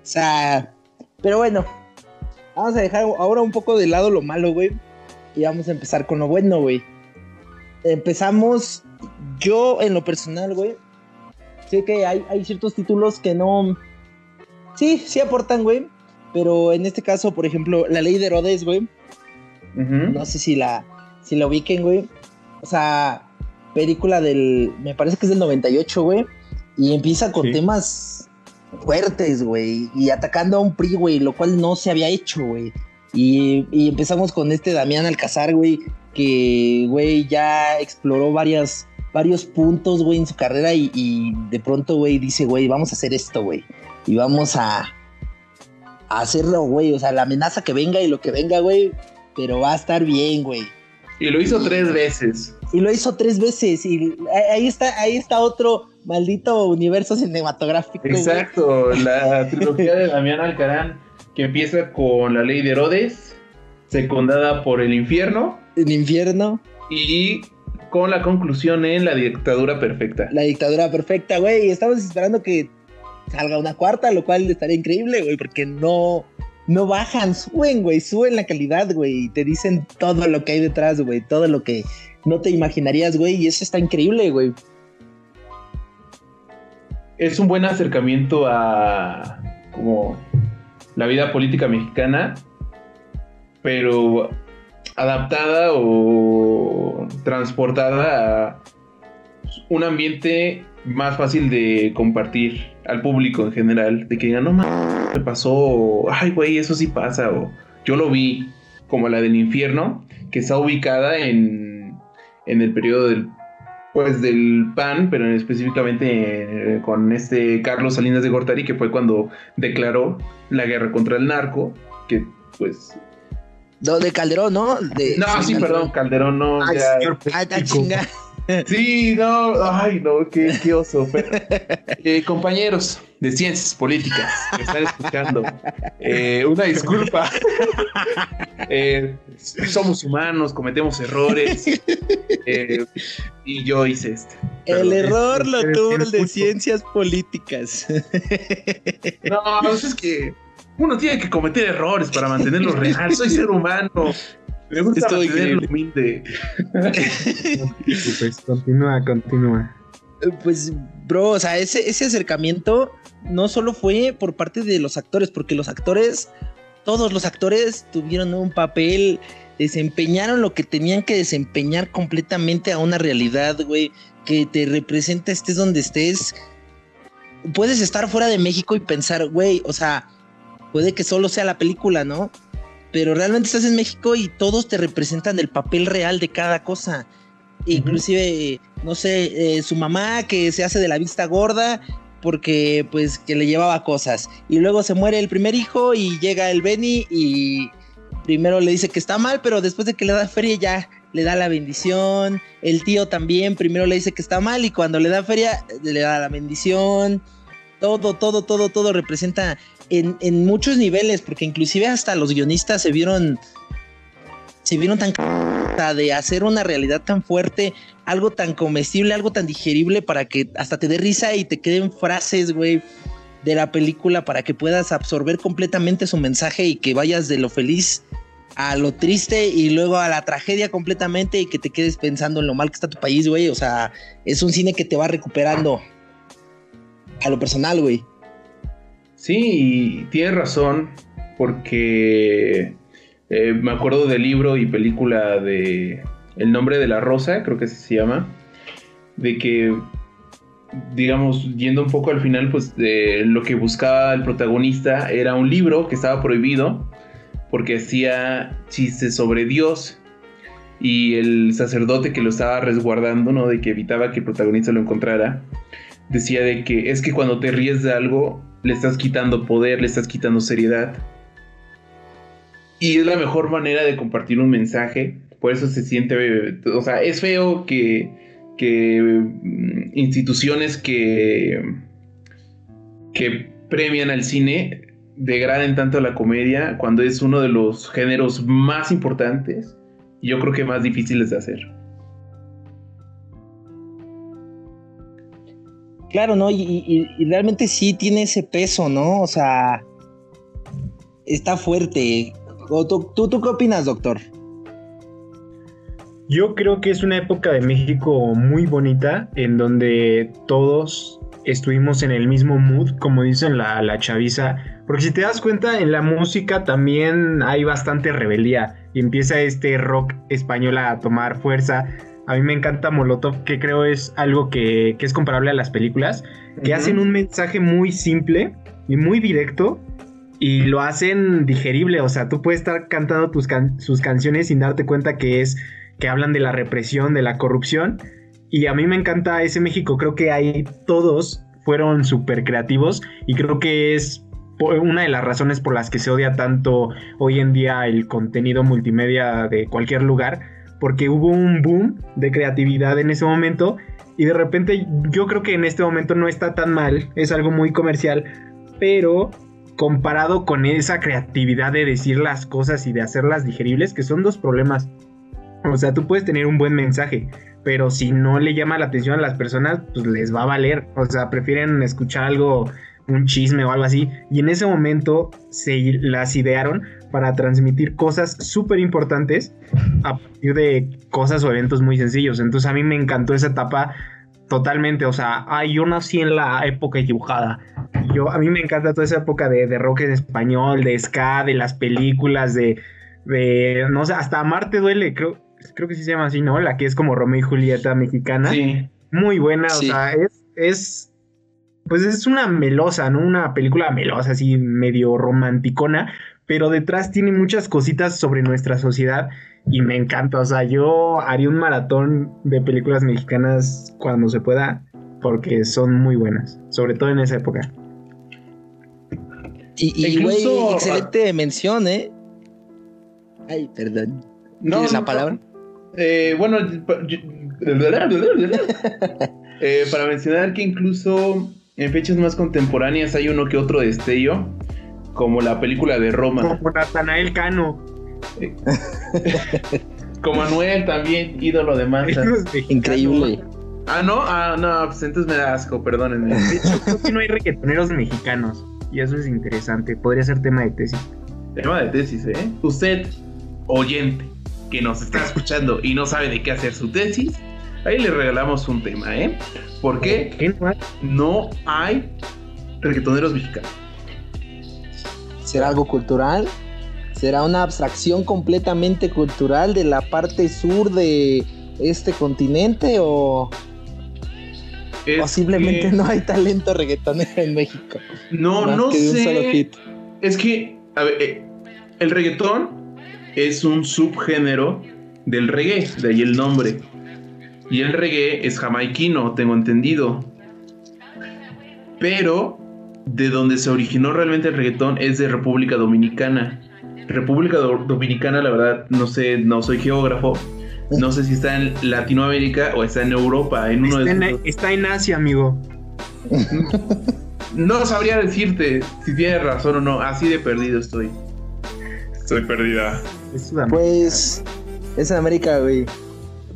[0.04, 0.74] sea,
[1.22, 1.66] pero bueno,
[2.60, 4.72] Vamos a dejar ahora un poco de lado lo malo, güey.
[5.34, 6.84] Y vamos a empezar con lo bueno, güey.
[7.86, 8.84] Empezamos,
[9.40, 10.76] yo en lo personal, güey.
[11.70, 13.78] Sé que hay, hay ciertos títulos que no...
[14.76, 15.88] Sí, sí aportan, güey.
[16.34, 18.90] Pero en este caso, por ejemplo, la ley de Herodes, güey.
[19.76, 20.84] No sé si la,
[21.24, 22.10] si la ubiquen, güey.
[22.60, 23.26] O sea,
[23.74, 24.74] película del...
[24.82, 26.26] Me parece que es del 98, güey.
[26.76, 28.29] Y empieza con temas
[28.86, 32.74] fuertes, güey, y atacando a un PRI, güey, lo cual no se había hecho, güey.
[33.14, 35.80] Y, empezamos con este Damián Alcázar, güey,
[36.14, 42.20] que, güey, ya exploró varias, varios puntos, güey, en su carrera y, de pronto, güey,
[42.20, 43.64] dice, güey, vamos a hacer esto, güey.
[44.06, 44.82] Y vamos a,
[46.10, 46.94] a hacerlo, güey.
[46.94, 48.92] O sea, la amenaza que venga y lo que venga, güey,
[49.36, 50.62] pero va a estar bien, güey.
[51.20, 52.56] Y lo hizo tres veces.
[52.72, 53.86] Y lo hizo tres veces.
[53.86, 54.16] Y
[54.52, 58.08] ahí está, ahí está otro maldito universo cinematográfico.
[58.08, 61.00] Exacto, la trilogía de Damián Alcarán,
[61.36, 63.36] que empieza con la ley de Herodes,
[63.88, 65.60] secundada por el infierno.
[65.76, 66.62] El infierno.
[66.90, 67.42] Y
[67.90, 70.30] con la conclusión en la dictadura perfecta.
[70.32, 71.70] La dictadura perfecta, güey.
[71.70, 72.70] Estamos esperando que
[73.32, 76.26] salga una cuarta, lo cual estaría increíble, güey, porque no,
[76.68, 80.60] no bajan, suben, güey, suben la calidad, güey, y te dicen todo lo que hay
[80.60, 81.84] detrás, güey, todo lo que
[82.26, 84.54] no te imaginarías, güey, y eso está increíble, güey.
[87.20, 90.18] Es un buen acercamiento a como
[90.96, 92.34] la vida política mexicana,
[93.62, 94.30] pero
[94.96, 98.60] adaptada o transportada a
[99.70, 105.18] un ambiente más fácil de compartir al público en general, de que digan, no mames,
[105.18, 107.52] me pasó, ay güey, eso sí pasa, o
[107.86, 108.50] yo lo vi,
[108.88, 111.98] como la del infierno, que está ubicada en,
[112.46, 113.28] en el periodo del
[113.94, 119.30] pues del PAN, pero específicamente eh, con este Carlos Salinas de Gortari, que fue cuando
[119.58, 120.18] declaró
[120.50, 121.74] la guerra contra el narco,
[122.08, 122.26] que
[122.58, 122.98] pues...
[123.82, 124.78] No, de Calderón, ¿no?
[124.82, 126.62] no, sí, perdón, Calderón no.
[126.62, 126.78] Ay,
[127.50, 127.64] ya...
[127.64, 128.08] Chinga.
[128.66, 131.08] Sí, no, ay, no, qué, qué oso.
[131.12, 131.30] Pero,
[132.04, 135.44] eh, compañeros de ciencias políticas que están escuchando,
[136.00, 137.30] eh, una disculpa.
[138.72, 141.66] Eh, somos humanos, cometemos errores.
[143.46, 144.36] y yo hice este.
[144.66, 147.88] El error lo tuvo el de ciencias políticas.
[149.24, 150.36] No, pues es que
[150.78, 153.16] uno tiene que cometer errores para mantenerlo real.
[153.16, 154.14] Soy ser humano.
[154.70, 155.68] Me gusta increíble.
[155.68, 156.24] humilde.
[158.20, 159.76] Pues continúa, continúa.
[160.44, 160.74] Pues,
[161.08, 162.92] bro, o sea, ese, ese acercamiento
[163.24, 166.30] no solo fue por parte de los actores, porque los actores,
[166.84, 169.20] todos los actores tuvieron un papel,
[169.58, 173.92] desempeñaron lo que tenían que desempeñar completamente a una realidad, güey,
[174.26, 176.36] que te representa estés donde estés.
[177.54, 180.08] Puedes estar fuera de México y pensar, güey, o sea,
[180.72, 182.30] puede que solo sea la película, ¿no?
[182.92, 187.06] Pero realmente estás en México y todos te representan el papel real de cada cosa.
[187.66, 191.82] Inclusive, no sé, eh, su mamá que se hace de la vista gorda
[192.22, 194.30] porque pues que le llevaba cosas.
[194.50, 197.70] Y luego se muere el primer hijo y llega el Benny y
[198.24, 201.24] primero le dice que está mal, pero después de que le da feria ya le
[201.24, 202.42] da la bendición.
[202.62, 206.00] El tío también primero le dice que está mal y cuando le da feria le
[206.00, 207.22] da la bendición.
[207.80, 209.58] Todo, todo, todo, todo representa
[209.90, 213.40] en, en muchos niveles, porque inclusive hasta los guionistas se vieron
[214.64, 215.14] se vieron tan
[215.96, 217.74] de hacer una realidad tan fuerte,
[218.06, 221.92] algo tan comestible, algo tan digerible para que hasta te dé risa y te queden
[221.92, 222.84] frases, güey,
[223.44, 227.50] de la película para que puedas absorber completamente su mensaje y que vayas de lo
[227.50, 228.04] feliz
[228.56, 232.48] a lo triste y luego a la tragedia completamente y que te quedes pensando en
[232.48, 233.48] lo mal que está tu país, güey.
[233.50, 233.92] O sea,
[234.26, 235.82] es un cine que te va recuperando
[237.24, 238.04] a lo personal, güey.
[239.20, 240.92] Sí, y tienes razón,
[241.38, 242.74] porque
[243.30, 246.04] eh, me acuerdo del libro y película de
[246.38, 248.30] El nombre de la rosa, creo que así se llama,
[249.18, 249.76] de que,
[250.96, 255.50] digamos, yendo un poco al final, pues de lo que buscaba el protagonista era un
[255.50, 256.90] libro que estaba prohibido
[257.52, 260.00] porque hacía chistes sobre Dios
[260.80, 263.48] y el sacerdote que lo estaba resguardando, ¿no?
[263.48, 265.42] De que evitaba que el protagonista lo encontrara,
[266.08, 269.88] decía de que es que cuando te ríes de algo, le estás quitando poder, le
[269.88, 270.96] estás quitando seriedad.
[272.80, 275.18] Y es la mejor manera de compartir un mensaje.
[275.40, 278.10] Por eso se siente, o sea, es feo que,
[278.58, 281.62] que mm, instituciones que,
[283.14, 284.82] que premian al cine
[285.16, 289.78] degraden tanto la comedia cuando es uno de los géneros más importantes
[290.22, 291.79] y yo creo que más difíciles de hacer.
[296.10, 296.50] Claro, ¿no?
[296.50, 299.22] Y, realmente sí tiene ese peso, ¿no?
[299.22, 299.84] O sea,
[301.26, 302.34] está fuerte.
[302.68, 304.20] ¿Tú qué opinas, doctor?
[306.30, 312.12] Yo creo que es una época de México muy bonita en donde todos estuvimos en
[312.12, 314.58] el mismo mood, como dicen la, la chaviza.
[314.86, 319.78] Porque si te das cuenta, en la música también hay bastante rebeldía y empieza este
[319.78, 321.86] rock español a tomar fuerza.
[322.30, 325.72] A mí me encanta Molotov, que creo es algo que, que es comparable a las
[325.72, 326.24] películas,
[326.64, 328.54] que hacen un mensaje muy simple
[328.88, 329.80] y muy directo
[330.40, 332.02] y lo hacen digerible.
[332.02, 335.58] O sea, tú puedes estar cantando tus can- sus canciones sin darte cuenta que es
[336.00, 337.98] que hablan de la represión, de la corrupción.
[338.52, 339.98] Y a mí me encanta ese México.
[339.98, 344.24] Creo que ahí todos fueron súper creativos y creo que es
[344.60, 348.64] una de las razones por las que se odia tanto hoy en día el contenido
[348.64, 350.42] multimedia de cualquier lugar,
[350.80, 353.78] porque hubo un boom de creatividad en ese momento
[354.18, 357.52] y de repente yo creo que en este momento no está tan mal, es algo
[357.52, 358.26] muy comercial,
[358.80, 359.32] pero
[359.80, 364.38] comparado con esa creatividad de decir las cosas y de hacerlas digeribles, que son dos
[364.38, 364.90] problemas.
[365.64, 367.30] O sea, tú puedes tener un buen mensaje,
[367.64, 370.86] pero si no le llama la atención a las personas, pues les va a valer.
[370.98, 372.70] O sea, prefieren escuchar algo,
[373.08, 374.10] un chisme o algo así.
[374.30, 379.56] Y en ese momento se las idearon para transmitir cosas súper importantes
[380.04, 382.40] a partir de cosas o eventos muy sencillos.
[382.40, 383.94] Entonces a mí me encantó esa etapa
[384.48, 385.06] totalmente.
[385.06, 387.60] O sea, ay, yo nací en la época equivocada.
[388.14, 391.44] Yo, a mí me encanta toda esa época de, de rock en español, de ska,
[391.44, 392.80] de las películas, de,
[393.26, 395.38] de no sé, hasta Marte duele, creo,
[395.76, 396.60] creo que sí se llama así, ¿no?
[396.60, 398.50] La que es como Romeo y Julieta mexicana.
[398.50, 398.90] Sí.
[399.12, 399.90] Muy buena, Sí.
[399.90, 401.14] o sea, es, es,
[401.88, 403.20] pues es una melosa, ¿no?
[403.20, 406.14] Una película melosa, así medio romanticona,
[406.50, 409.30] pero detrás tiene muchas cositas sobre nuestra sociedad
[409.70, 414.82] y me encanta, o sea, yo haría un maratón de películas mexicanas cuando se pueda,
[415.22, 417.72] porque son muy buenas, sobre todo en esa época.
[419.78, 422.12] Y, y, güey, Incluso- excelente mención, ¿eh?
[423.48, 424.26] Ay, perdón.
[424.60, 425.38] No, ¿Tienes la palabra?
[425.98, 426.58] Eh, bueno,
[427.08, 427.18] yo-
[429.62, 434.48] Eh, para mencionar que incluso en fechas más contemporáneas hay uno que otro destello,
[435.20, 436.42] como la película de Roma.
[436.42, 437.78] Como Natanael Cano.
[440.22, 442.24] Como Manuel también, ídolo de masa.
[442.70, 443.42] Increíble.
[443.88, 446.36] Ah, no, ah, no, pues entonces me da asco, perdónenme.
[446.36, 448.66] De hecho, creo que no hay reggaetoneros mexicanos.
[448.94, 449.98] Y eso es interesante.
[449.98, 451.00] Podría ser tema de tesis.
[451.54, 452.50] Tema de tesis, ¿eh?
[452.62, 453.06] Usted,
[453.68, 454.24] oyente,
[454.72, 457.38] que nos está escuchando y no sabe de qué hacer su tesis,
[457.84, 459.38] ahí le regalamos un tema, ¿eh?
[459.82, 460.78] ¿Por qué ¿Qué no hay?
[461.02, 462.10] no hay
[462.82, 463.70] reggaetoneros mexicanos?
[465.50, 466.46] ¿Será algo cultural?
[467.14, 471.44] ¿Será una abstracción completamente cultural de la parte sur de
[471.80, 473.50] este continente o,
[475.08, 475.18] Es
[475.58, 477.98] que- no hay talento reggaetonero en México?
[478.30, 479.70] No, no sé.
[480.22, 481.44] Es que, a ver, eh,
[481.98, 482.70] el reggaetón
[483.36, 484.84] es un subgénero
[485.26, 486.78] del reggae, de ahí el nombre.
[487.72, 490.20] Y el reggae es jamaiquino, tengo entendido.
[492.00, 492.60] Pero
[493.14, 496.62] de donde se originó realmente el reggaetón es de República Dominicana.
[497.08, 500.34] República Do- Dominicana, la verdad, no sé, no soy geógrafo.
[500.92, 504.40] No sé si está en Latinoamérica o está en Europa, en uno Está de en,
[504.44, 505.60] está en Asia, amigo.
[507.56, 510.02] No sabría decirte si tienes razón o no.
[510.02, 511.10] Así de perdido estoy.
[512.14, 513.02] Estoy perdida.
[513.34, 513.52] Es.
[513.70, 514.44] Pues
[514.98, 515.86] es en América, güey.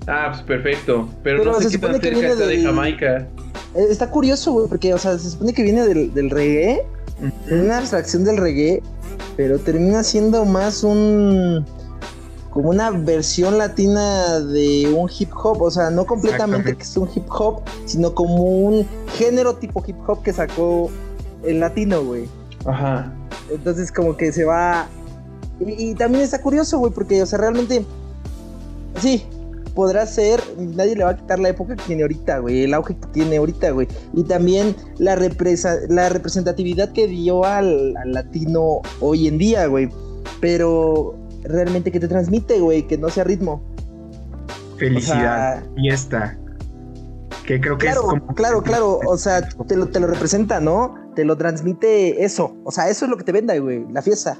[0.06, 1.10] Ah, pues perfecto.
[1.24, 3.28] Pero, Pero no sé se qué tan cerca está de Jamaica.
[3.76, 6.86] Eh, Está curioso, güey, porque, o sea, se supone que viene del, del reggae,
[7.48, 8.82] es una abstracción del reggae,
[9.38, 11.66] pero termina siendo más un.
[12.50, 17.10] como una versión latina de un hip hop, o sea, no completamente que es un
[17.14, 18.86] hip hop, sino como un
[19.18, 20.90] género tipo hip hop que sacó
[21.44, 22.28] el latino, güey.
[22.66, 23.14] Ajá.
[23.52, 24.88] Entonces, como que se va.
[25.60, 27.86] Y, y también está curioso, güey, porque, o sea, realmente.
[29.02, 29.26] Sí,
[29.74, 30.40] podrá ser.
[30.58, 32.64] Nadie le va a quitar la época que tiene ahorita, güey.
[32.64, 33.88] El auge que tiene ahorita, güey.
[34.14, 39.90] Y también la, represa- la representatividad que dio al, al latino hoy en día, güey.
[40.42, 42.84] Pero realmente, ¿qué te transmite, güey?
[42.88, 43.62] Que no sea ritmo.
[44.78, 46.38] Felicidad, o sea- fiesta.
[47.46, 48.36] Que creo que Claro, es como.
[48.36, 49.00] claro, claro.
[49.06, 50.96] O sea, te lo, te lo representa, ¿no?
[51.14, 52.56] Te lo transmite eso.
[52.64, 53.86] O sea, eso es lo que te venda, güey.
[53.92, 54.38] La fiesta.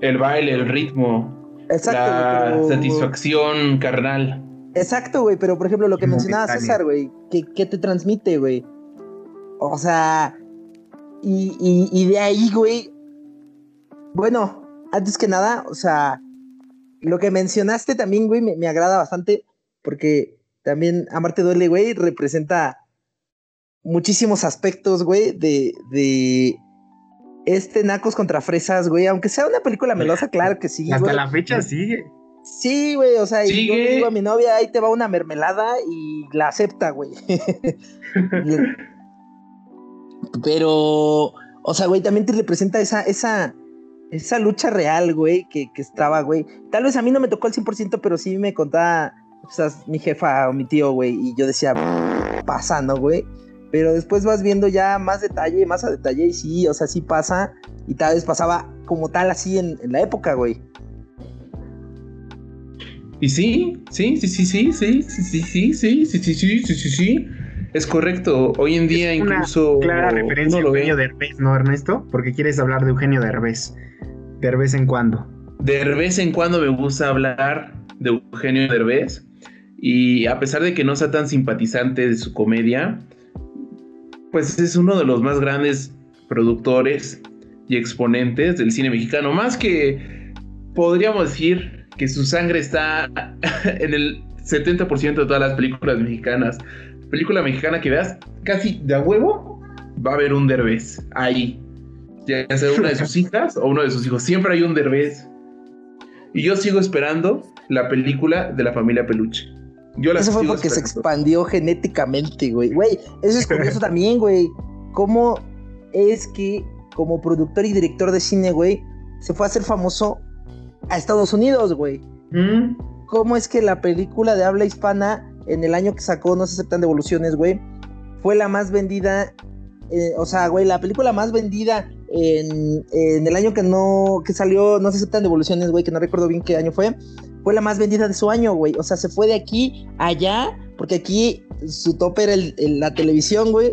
[0.00, 4.42] El baile, el ritmo, Exacto, la güey, pero- satisfacción carnal.
[4.74, 6.48] Exacto, güey, pero por ejemplo lo que mencionaba.
[6.48, 8.64] César, güey, ¿qué, qué te transmite, güey?
[9.60, 10.36] O sea,
[11.22, 12.92] y, y- y de ahí, güey,
[14.14, 16.20] bueno, antes que nada, o sea,
[17.00, 19.44] lo que mencionaste también, güey, me, me agrada bastante
[19.82, 22.78] porque también Amarte Duele, güey, representa
[23.82, 26.56] muchísimos aspectos, güey, de, de
[27.46, 31.16] este Nacos contra Fresas, güey, aunque sea una película melosa, claro que sí, Hasta güey.
[31.16, 32.04] la fecha sigue.
[32.42, 35.08] Sí, güey, o sea, y yo le digo a mi novia, ahí te va una
[35.08, 37.10] mermelada y la acepta, güey.
[40.42, 43.54] Pero, o sea, güey, también te representa esa, esa,
[44.10, 46.44] esa lucha real, güey, que, que estaba, güey.
[46.70, 49.70] Tal vez a mí no me tocó al 100%, pero sí me contaba, o sea,
[49.86, 51.72] mi jefa o mi tío, güey, y yo decía,
[52.44, 53.24] pasando, güey.
[53.74, 57.00] Pero después vas viendo ya más detalle, más a detalle, y sí, o sea, sí
[57.00, 57.54] pasa,
[57.88, 60.60] y tal vez pasaba como tal así en, en la época, güey.
[63.18, 66.74] Y sí, sí, sí, sí, sí, sí, sí, sí, sí, sí, sí, sí, sí, sí,
[66.76, 67.28] sí, sí.
[67.72, 68.52] Es correcto.
[68.58, 70.68] Hoy en día Es una incluso Clara referencia a lo.
[70.68, 72.06] Eugenio Derbez, ¿no, Ernesto?
[72.12, 73.74] Porque quieres hablar de Eugenio Derbez.
[74.38, 75.26] De vez en cuando.
[75.58, 79.26] De vez en cuando me gusta hablar de Eugenio Derbez
[79.78, 83.00] y a pesar de que no sea tan simpatizante de su comedia,
[84.34, 85.94] pues es uno de los más grandes
[86.28, 87.22] productores
[87.68, 90.32] y exponentes del cine mexicano, más que
[90.74, 93.08] podríamos decir que su sangre está
[93.64, 96.58] en el 70% de todas las películas mexicanas.
[97.12, 99.62] Película mexicana que veas casi de a huevo
[100.04, 101.60] va a haber un Derbez ahí.
[102.26, 104.24] Ya sea una de sus hijas o uno de sus hijos.
[104.24, 105.28] Siempre hay un Derbez.
[106.32, 109.48] Y yo sigo esperando la película de la familia Peluche.
[109.96, 112.72] Yo Eso fue porque se expandió genéticamente, güey.
[112.72, 114.48] Güey, eso es curioso también, güey.
[114.92, 115.38] ¿Cómo
[115.92, 116.64] es que
[116.96, 118.82] como productor y director de cine, güey,
[119.20, 120.18] se fue a hacer famoso
[120.88, 122.00] a Estados Unidos, güey?
[122.32, 122.76] Mm,
[123.06, 126.54] ¿Cómo es que la película de habla hispana en el año que sacó No se
[126.54, 127.60] aceptan devoluciones, güey,
[128.22, 129.32] fue la más vendida?
[129.90, 134.32] eh, o sea, güey, la película más vendida en, en el año que no que
[134.32, 136.96] salió No se aceptan devoluciones, güey, que no recuerdo bien qué año fue,
[137.44, 138.72] fue la más vendida de su año, güey.
[138.78, 142.80] O sea, se fue de aquí a allá, porque aquí su tope era el- el-
[142.80, 143.72] la televisión, güey.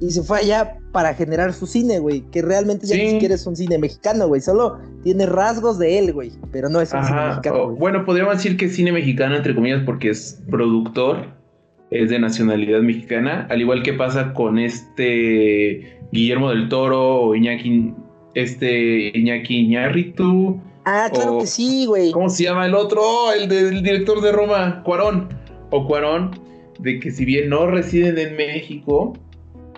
[0.00, 3.02] y se fue allá para generar su cine, güey, que realmente ya Sí.
[3.04, 6.80] ni siquiera es un cine mexicano, güey, solo tiene rasgos de él, güey, pero no
[6.80, 7.78] es un cine mexicano, güey.
[7.78, 11.28] bueno, podríamos decir que es cine mexicano, entre comillas, porque es productor,
[11.92, 17.94] es de nacionalidad mexicana, al igual que pasa con este Guillermo del Toro o Iñaki,
[18.34, 22.10] este Iñaki Iñárritu, Ah, claro o- que sí, güey.
[22.12, 23.00] ¿cómo se llama el otro?
[23.02, 25.28] Oh, el del director de Roma, Cuarón,
[25.70, 26.32] o Cuarón,
[26.80, 29.12] de que si bien no residen en México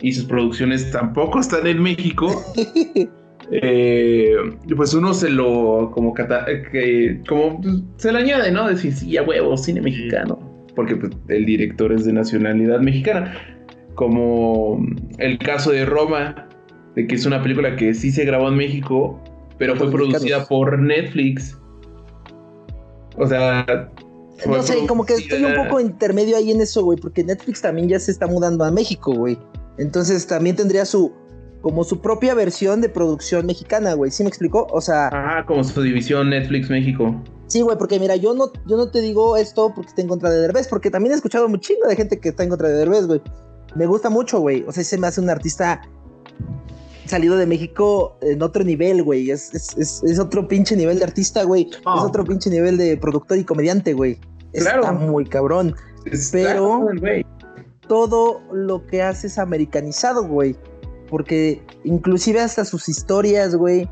[0.01, 2.29] y sus producciones tampoco están en México,
[3.51, 4.35] eh,
[4.77, 8.69] pues uno se lo como cata- que como pues, se le añade, ¿no?
[8.69, 10.39] Decir, sí, a huevo, cine mexicano.
[10.75, 13.35] Porque pues, el director es de nacionalidad mexicana.
[13.95, 14.85] Como
[15.19, 16.49] el caso de Roma,
[16.97, 19.21] de que es una película que sí se grabó en México,
[19.65, 21.57] pero fue producida por Netflix.
[23.17, 23.91] O sea.
[24.47, 27.89] No sé, como que estoy un poco intermedio ahí en eso, güey, porque Netflix también
[27.89, 29.39] ya se está mudando a México, güey.
[29.79, 31.13] Entonces también tendría su,
[31.63, 34.11] como su propia versión de producción mexicana, güey.
[34.11, 34.67] ¿Sí me explicó?
[34.71, 37.23] O sea, Ajá, como su división Netflix México.
[37.47, 40.29] sí, güey, porque mira, yo no, yo no te digo esto porque esté en contra
[40.29, 43.07] de Derbez, porque también he escuchado chingo de gente que está en contra de Derbez,
[43.07, 43.23] güey.
[43.77, 44.65] Me gusta mucho, güey.
[44.67, 45.81] O sea, se me hace un artista
[47.07, 49.31] salido de México en otro nivel, güey.
[49.31, 51.71] Es, es, es, es otro pinche nivel de artista, güey.
[51.85, 51.97] Oh.
[51.99, 54.19] Es otro pinche nivel de productor y comediante, güey.
[54.53, 54.93] Está Claro.
[54.95, 55.75] muy cabrón.
[56.07, 56.89] Está Pero-
[57.89, 60.57] todo lo que hace es americanizado, güey.
[61.09, 63.89] Porque inclusive hasta sus historias, güey,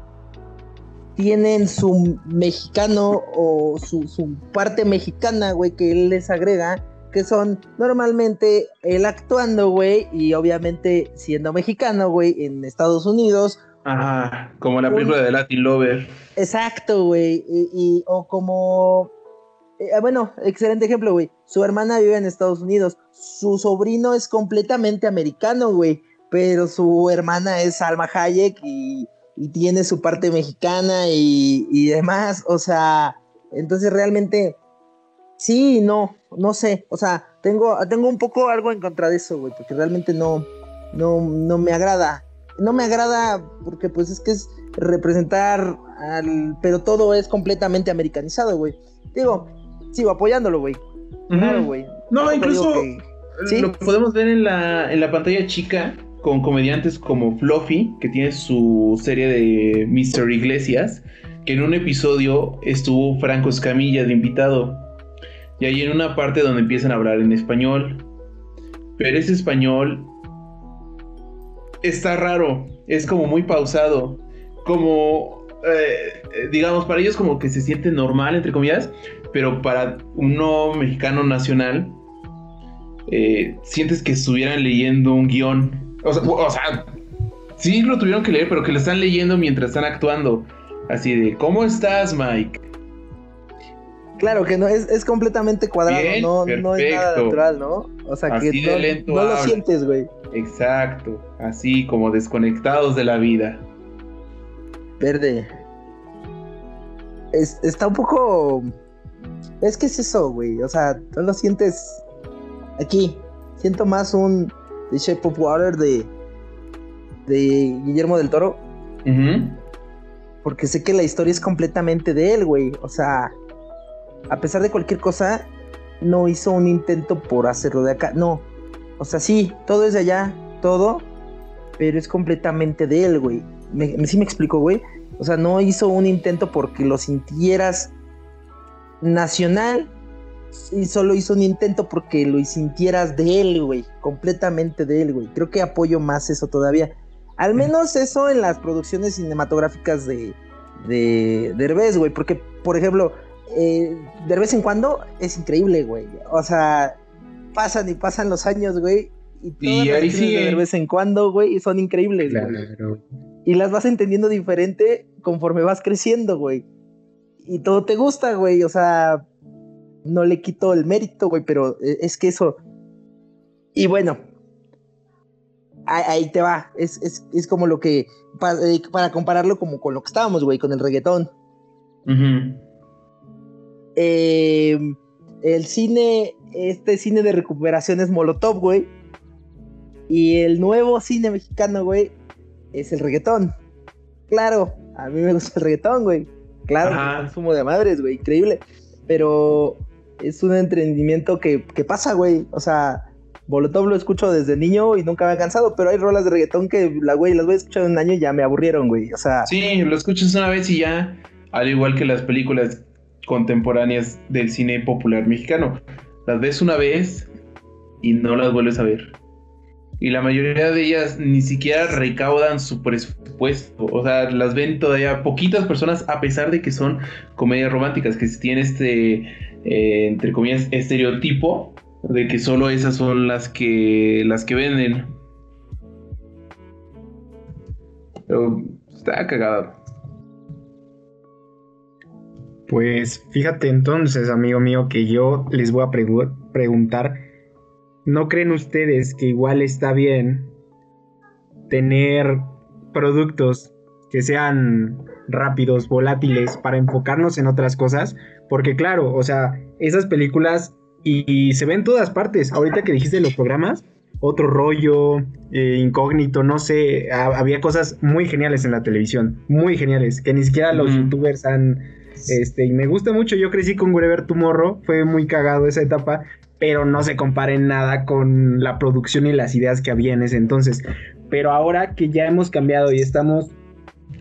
[1.14, 7.60] tienen su mexicano o su, su parte mexicana, güey, que él les agrega, que son
[7.78, 13.58] normalmente él actuando, güey, y obviamente siendo mexicano, güey, en Estados Unidos.
[13.84, 16.08] Ajá, como la película de Latin Lover.
[16.36, 17.44] Exacto, güey.
[17.48, 19.10] Y, y- o como...
[19.78, 21.30] eh, bueno, excelente ejemplo, güey.
[21.46, 22.96] Su hermana vive en Estados Unidos.
[23.10, 26.00] Su sobrino es completamente americano, güey.
[26.30, 32.44] Pero su hermana es Salma Hayek y, y tiene su parte mexicana y, y demás.
[32.46, 33.16] O sea,
[33.52, 34.56] entonces realmente...
[35.42, 36.86] Sí, y no, no sé.
[36.88, 39.52] O sea, tengo, tengo un poco algo en contra de eso, güey.
[39.58, 40.44] Porque realmente no,
[40.94, 42.22] no, no me agrada.
[42.60, 46.56] No me agrada porque pues es que es representar al...
[46.62, 48.76] Pero todo es completamente americanizado, güey.
[49.16, 49.48] Digo,
[49.90, 50.76] sigo apoyándolo, güey.
[51.28, 51.86] Claro, güey.
[52.12, 52.98] No, Tampoco incluso que-
[53.46, 53.60] ¿Sí?
[53.60, 58.30] lo podemos ver en la, en la pantalla chica con comediantes como Fluffy, que tiene
[58.30, 60.30] su serie de Mr.
[60.30, 61.02] Iglesias,
[61.46, 64.78] que en un episodio estuvo Franco Escamilla de invitado.
[65.62, 68.04] Y ahí en una parte donde empiezan a hablar en español.
[68.98, 70.04] Pero ese español
[71.84, 74.18] está raro, es como muy pausado,
[74.64, 78.90] como, eh, eh, digamos, para ellos como que se siente normal, entre comillas,
[79.32, 81.88] pero para uno mexicano nacional,
[83.12, 85.96] eh, sientes que estuvieran leyendo un guion.
[86.02, 86.84] O sea, o sea,
[87.54, 90.44] sí lo tuvieron que leer, pero que lo están leyendo mientras están actuando.
[90.88, 92.61] Así de, ¿cómo estás, Mike?
[94.22, 97.90] Claro que no, es, es completamente cuadrado, Bien, no, no es nada natural, ¿no?
[98.06, 100.08] O sea Así que no, lento no lo sientes, güey.
[100.32, 103.58] Exacto, así como desconectados de la vida.
[105.00, 105.48] Verde.
[107.32, 108.62] Es- está un poco.
[109.60, 110.62] Es que es eso, güey.
[110.62, 111.84] O sea, no lo sientes
[112.80, 113.18] aquí.
[113.56, 114.52] Siento más un
[114.92, 116.06] The Shape of Water de,
[117.26, 118.56] de Guillermo del Toro.
[120.44, 122.70] Porque sé que la historia es completamente de él, güey.
[122.82, 123.32] O sea,
[124.30, 125.46] a pesar de cualquier cosa,
[126.00, 128.12] no hizo un intento por hacerlo de acá.
[128.14, 128.40] No.
[128.98, 130.98] O sea, sí, todo es de allá, todo.
[131.78, 133.42] Pero es completamente de él, güey.
[133.72, 134.82] Me, me- sí me explico, güey.
[135.18, 137.92] O sea, no hizo un intento porque lo sintieras
[139.00, 139.88] nacional.
[140.70, 143.86] Y solo hizo un intento porque lo sintieras de él, güey.
[144.00, 145.26] Completamente de él, güey.
[145.34, 146.92] Creo que apoyo más eso todavía.
[147.38, 150.34] Al menos eso en las producciones cinematográficas de,
[150.86, 152.12] de Derbez, güey.
[152.12, 153.12] Porque, por ejemplo,
[153.56, 153.96] eh,
[154.28, 156.06] de vez en cuando es increíble, güey.
[156.30, 156.96] O sea,
[157.54, 159.10] pasan y pasan los años, güey.
[159.42, 160.44] Y todas Y las ahí acciones sigue.
[160.46, 162.66] de vez en cuando, güey, son increíbles, güey.
[163.44, 166.64] Y las vas entendiendo diferente conforme vas creciendo, güey.
[167.46, 168.62] Y todo te gusta, güey.
[168.62, 169.26] O sea,
[170.04, 172.56] no le quito el mérito, güey, pero eh, es que eso.
[173.74, 174.18] Y bueno,
[175.86, 176.70] ahí, te va.
[176.76, 178.06] Es, es, es como lo que.
[178.38, 181.30] pa- eh, para compararlo como con lo que estábamos, güey, con el reggaetón.
[182.06, 182.58] Ujú.
[183.96, 184.78] Eh,
[185.42, 188.86] el cine, este cine de recuperación es Molotov, güey.
[190.08, 192.10] Y el nuevo cine mexicano, güey,
[192.72, 193.54] es el reggaetón.
[194.28, 196.26] Claro, a mí me gusta el reggaetón, güey.
[196.66, 198.60] Claro, consumo de madres, güey, increíble.
[199.06, 199.76] Pero
[200.22, 202.46] es un entretenimiento que, que pasa, güey.
[202.50, 203.04] O sea,
[203.48, 206.68] Molotov lo escucho desde niño y nunca me ha cansado, pero hay rolas de reggaetón
[206.68, 209.12] que la güey las voy a escuchar en un año y ya me aburrieron, güey.
[209.12, 209.46] O sea.
[209.46, 211.18] Sí, lo escuchas una vez y ya,
[211.50, 212.82] al igual que las películas
[213.32, 215.80] contemporáneas del cine popular mexicano.
[216.26, 217.26] Las ves una vez
[218.02, 219.10] y no las vuelves a ver.
[220.00, 223.86] Y la mayoría de ellas ni siquiera recaudan su presupuesto.
[223.86, 226.98] O sea, las ven todavía poquitas personas a pesar de que son
[227.34, 229.14] comedias románticas, que tienen este,
[229.64, 235.06] eh, entre comillas, estereotipo de que solo esas son las que, las que venden.
[238.26, 238.62] Pero
[238.92, 239.81] está cagado.
[242.72, 247.20] Pues fíjate entonces, amigo mío, que yo les voy a preguntar,
[248.06, 250.46] ¿no creen ustedes que igual está bien
[251.68, 252.38] tener
[252.94, 253.74] productos
[254.10, 258.16] que sean rápidos, volátiles, para enfocarnos en otras cosas?
[258.48, 262.54] Porque claro, o sea, esas películas y, se ven en todas partes.
[262.54, 263.84] Ahorita que dijiste los programas,
[264.20, 265.18] otro rollo,
[265.50, 270.42] eh, incógnito, no sé, había cosas muy geniales en la televisión, muy geniales, que ni
[270.42, 275.04] siquiera los youtubers han este, y me gusta mucho, yo crecí con Wherever Tomorrow, fue
[275.04, 276.22] muy cagado esa etapa,
[276.58, 280.22] pero no se compara en nada con la producción y las ideas que había en
[280.22, 280.82] ese entonces.
[281.28, 283.50] Pero ahora que ya hemos cambiado y estamos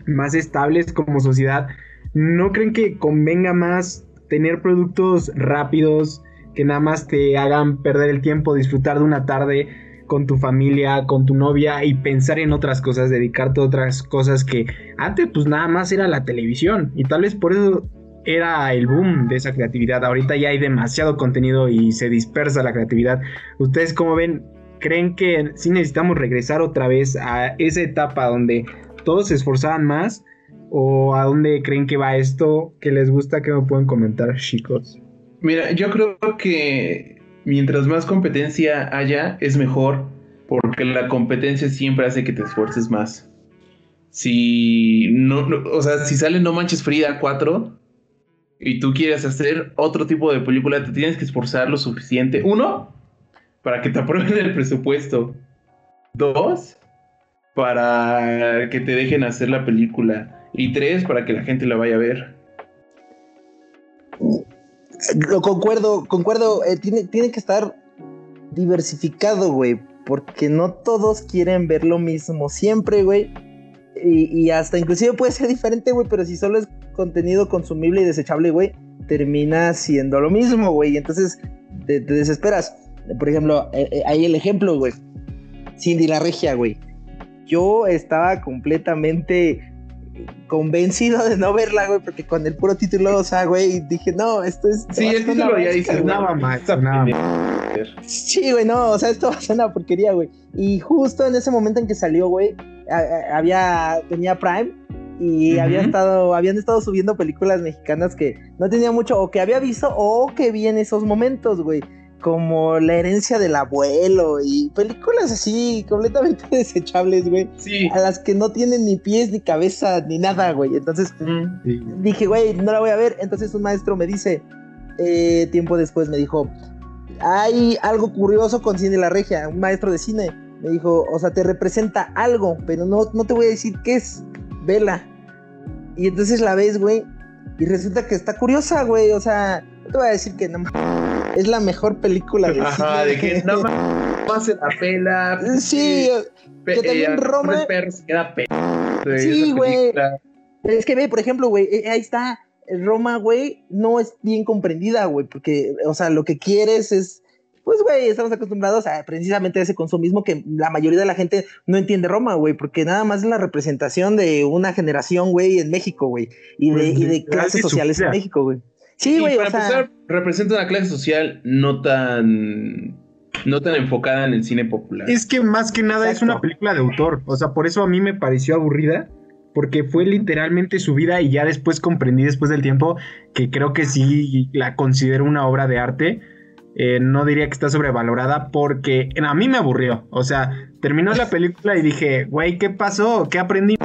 [0.06, 1.68] más estables como sociedad,
[2.14, 6.22] ¿no creen que convenga más tener productos rápidos
[6.54, 9.68] que nada más te hagan perder el tiempo, disfrutar de una tarde
[10.06, 14.44] con tu familia, con tu novia y pensar en otras cosas, dedicarte a otras cosas
[14.44, 14.66] que
[14.98, 17.88] antes pues nada más era la televisión y tal vez por eso
[18.24, 20.04] era el boom de esa creatividad.
[20.04, 23.20] Ahorita ya hay demasiado contenido y se dispersa la creatividad.
[23.58, 24.44] ¿Ustedes cómo ven?
[24.80, 28.64] ¿Creen que sí necesitamos regresar otra vez a esa etapa donde
[29.04, 30.24] todos se esforzaban más?
[30.70, 32.74] ¿O a dónde creen que va esto?
[32.80, 33.42] ¿Qué les gusta?
[33.42, 34.98] que me pueden comentar, chicos?
[35.40, 40.06] Mira, yo creo que mientras más competencia haya, es mejor,
[40.48, 43.30] porque la competencia siempre hace que te esfuerces más.
[44.10, 47.78] Si no, o sea, si sale No Manches Frida 4
[48.60, 52.42] y tú quieres hacer otro tipo de película, te tienes que esforzar lo suficiente.
[52.44, 52.94] Uno,
[53.62, 55.34] para que te aprueben el presupuesto.
[56.14, 56.76] Dos,
[57.54, 60.46] para que te dejen hacer la película.
[60.52, 62.34] Y tres, para que la gente la vaya a ver.
[65.28, 66.64] Lo concuerdo, concuerdo.
[66.64, 67.76] Eh, tiene, tiene que estar
[68.52, 69.80] diversificado, güey.
[70.06, 73.32] Porque no todos quieren ver lo mismo siempre, güey.
[74.04, 76.06] Y, hasta inclusive puede ser diferente, güey.
[76.08, 78.72] Pero si solo es contenido consumible y desechable, güey,
[79.06, 80.96] termina siendo lo mismo, güey.
[80.96, 81.38] Entonces
[81.86, 82.74] te, desesperas.
[83.18, 84.92] Por ejemplo, eh, eh, ahí el ejemplo, güey.
[85.78, 86.78] Cindy la Regia, güey.
[87.46, 89.71] Yo estaba completamente
[90.46, 94.42] convencido de no verla, güey, porque con el puro título, o sea, güey, dije, no,
[94.42, 94.86] esto es.
[94.92, 97.06] Sí, el título ya dice, nada más, nada
[98.02, 100.30] Sí, güey, no, o sea, esto va a ser una porquería, güey.
[100.54, 102.54] Y justo en ese momento en que salió, güey,
[103.32, 104.72] había, tenía Prime
[105.20, 109.60] y había estado, habían estado subiendo películas mexicanas que no tenía mucho, o que había
[109.60, 111.80] visto, o que vi en esos momentos, güey
[112.22, 117.50] como La herencia del abuelo y películas así completamente desechables, güey.
[117.56, 117.88] Sí.
[117.92, 120.74] A las que no tienen ni pies, ni cabeza, ni nada, güey.
[120.76, 121.12] Entonces
[121.98, 123.16] dije, güey, no la voy a ver.
[123.20, 124.42] Entonces un maestro me dice,
[124.98, 126.48] eh, tiempo después me dijo,
[127.20, 130.30] hay algo curioso con Cine La Regia, un maestro de cine.
[130.62, 133.96] Me dijo, o sea, te representa algo, pero no, no te voy a decir qué
[133.96, 134.22] es.
[134.64, 135.04] Vela.
[135.96, 137.04] Y entonces la ves, güey.
[137.58, 139.10] Y resulta que está curiosa, güey.
[139.10, 140.60] O sea, no te voy a decir que no
[141.36, 143.62] es la mejor película de Ajá, de que no
[144.28, 145.40] más se la pela.
[145.60, 146.08] Sí,
[146.66, 147.66] que también Roma.
[149.18, 149.92] sí, güey.
[150.64, 152.38] Es que ve, por ejemplo, güey, eh, ahí está.
[152.68, 157.22] Roma, güey, no es bien comprendida, güey, porque, o sea, lo que quieres es,
[157.64, 161.76] pues, güey, estamos acostumbrados a precisamente ese consumismo que la mayoría de la gente no
[161.76, 166.06] entiende Roma, güey, porque nada más es la representación de una generación, güey, en México,
[166.06, 166.28] güey,
[166.58, 168.62] y de, pues, y de clases sociales en México, güey.
[169.02, 169.36] Sí, güey.
[169.36, 172.96] Para empezar, representa una clase social no tan.
[173.44, 175.10] No tan enfocada en el cine popular.
[175.10, 177.22] Es que más que nada es una película de autor.
[177.26, 179.08] O sea, por eso a mí me pareció aburrida.
[179.54, 182.96] Porque fue literalmente su vida y ya después comprendí después del tiempo
[183.34, 186.20] que creo que sí la considero una obra de arte.
[186.74, 190.06] Eh, no diría que está sobrevalorada porque a mí me aburrió.
[190.08, 193.28] O sea, terminó la película y dije, güey, ¿qué pasó?
[193.30, 193.76] ¿Qué aprendí?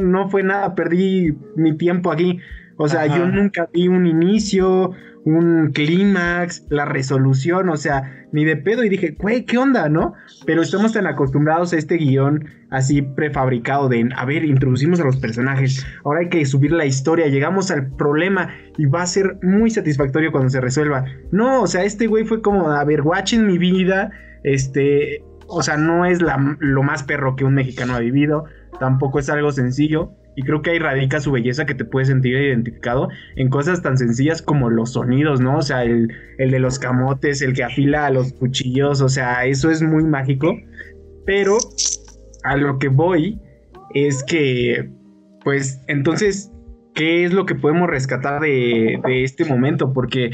[0.00, 2.38] no fue nada, perdí mi tiempo aquí.
[2.76, 4.92] O sea, yo nunca vi un inicio,
[5.24, 8.82] un clímax, la resolución, o sea, ni de pedo.
[8.84, 10.14] Y dije, güey, ¿qué onda, no?
[10.46, 15.18] Pero estamos tan acostumbrados a este guion así prefabricado de, a ver, introducimos a los
[15.18, 18.48] personajes, ahora hay que subir la historia, llegamos al problema
[18.78, 21.04] y va a ser muy satisfactorio cuando se resuelva.
[21.30, 24.10] No, o sea, este güey fue como, a ver, watching mi vida,
[24.44, 28.44] Este, o sea, no es la- lo más perro que un mexicano ha vivido,
[28.80, 30.14] tampoco es algo sencillo.
[30.34, 33.98] Y creo que ahí radica su belleza que te puedes sentir identificado en cosas tan
[33.98, 35.58] sencillas como los sonidos, ¿no?
[35.58, 36.08] O sea, el,
[36.38, 40.04] el de los camotes, el que afila a los cuchillos, o sea, eso es muy
[40.04, 40.56] mágico.
[41.26, 41.58] Pero
[42.44, 43.40] a lo que voy
[43.94, 44.90] es que,
[45.44, 46.50] pues, entonces,
[46.94, 49.92] ¿qué es lo que podemos rescatar de, este momento?
[49.92, 50.30] Porque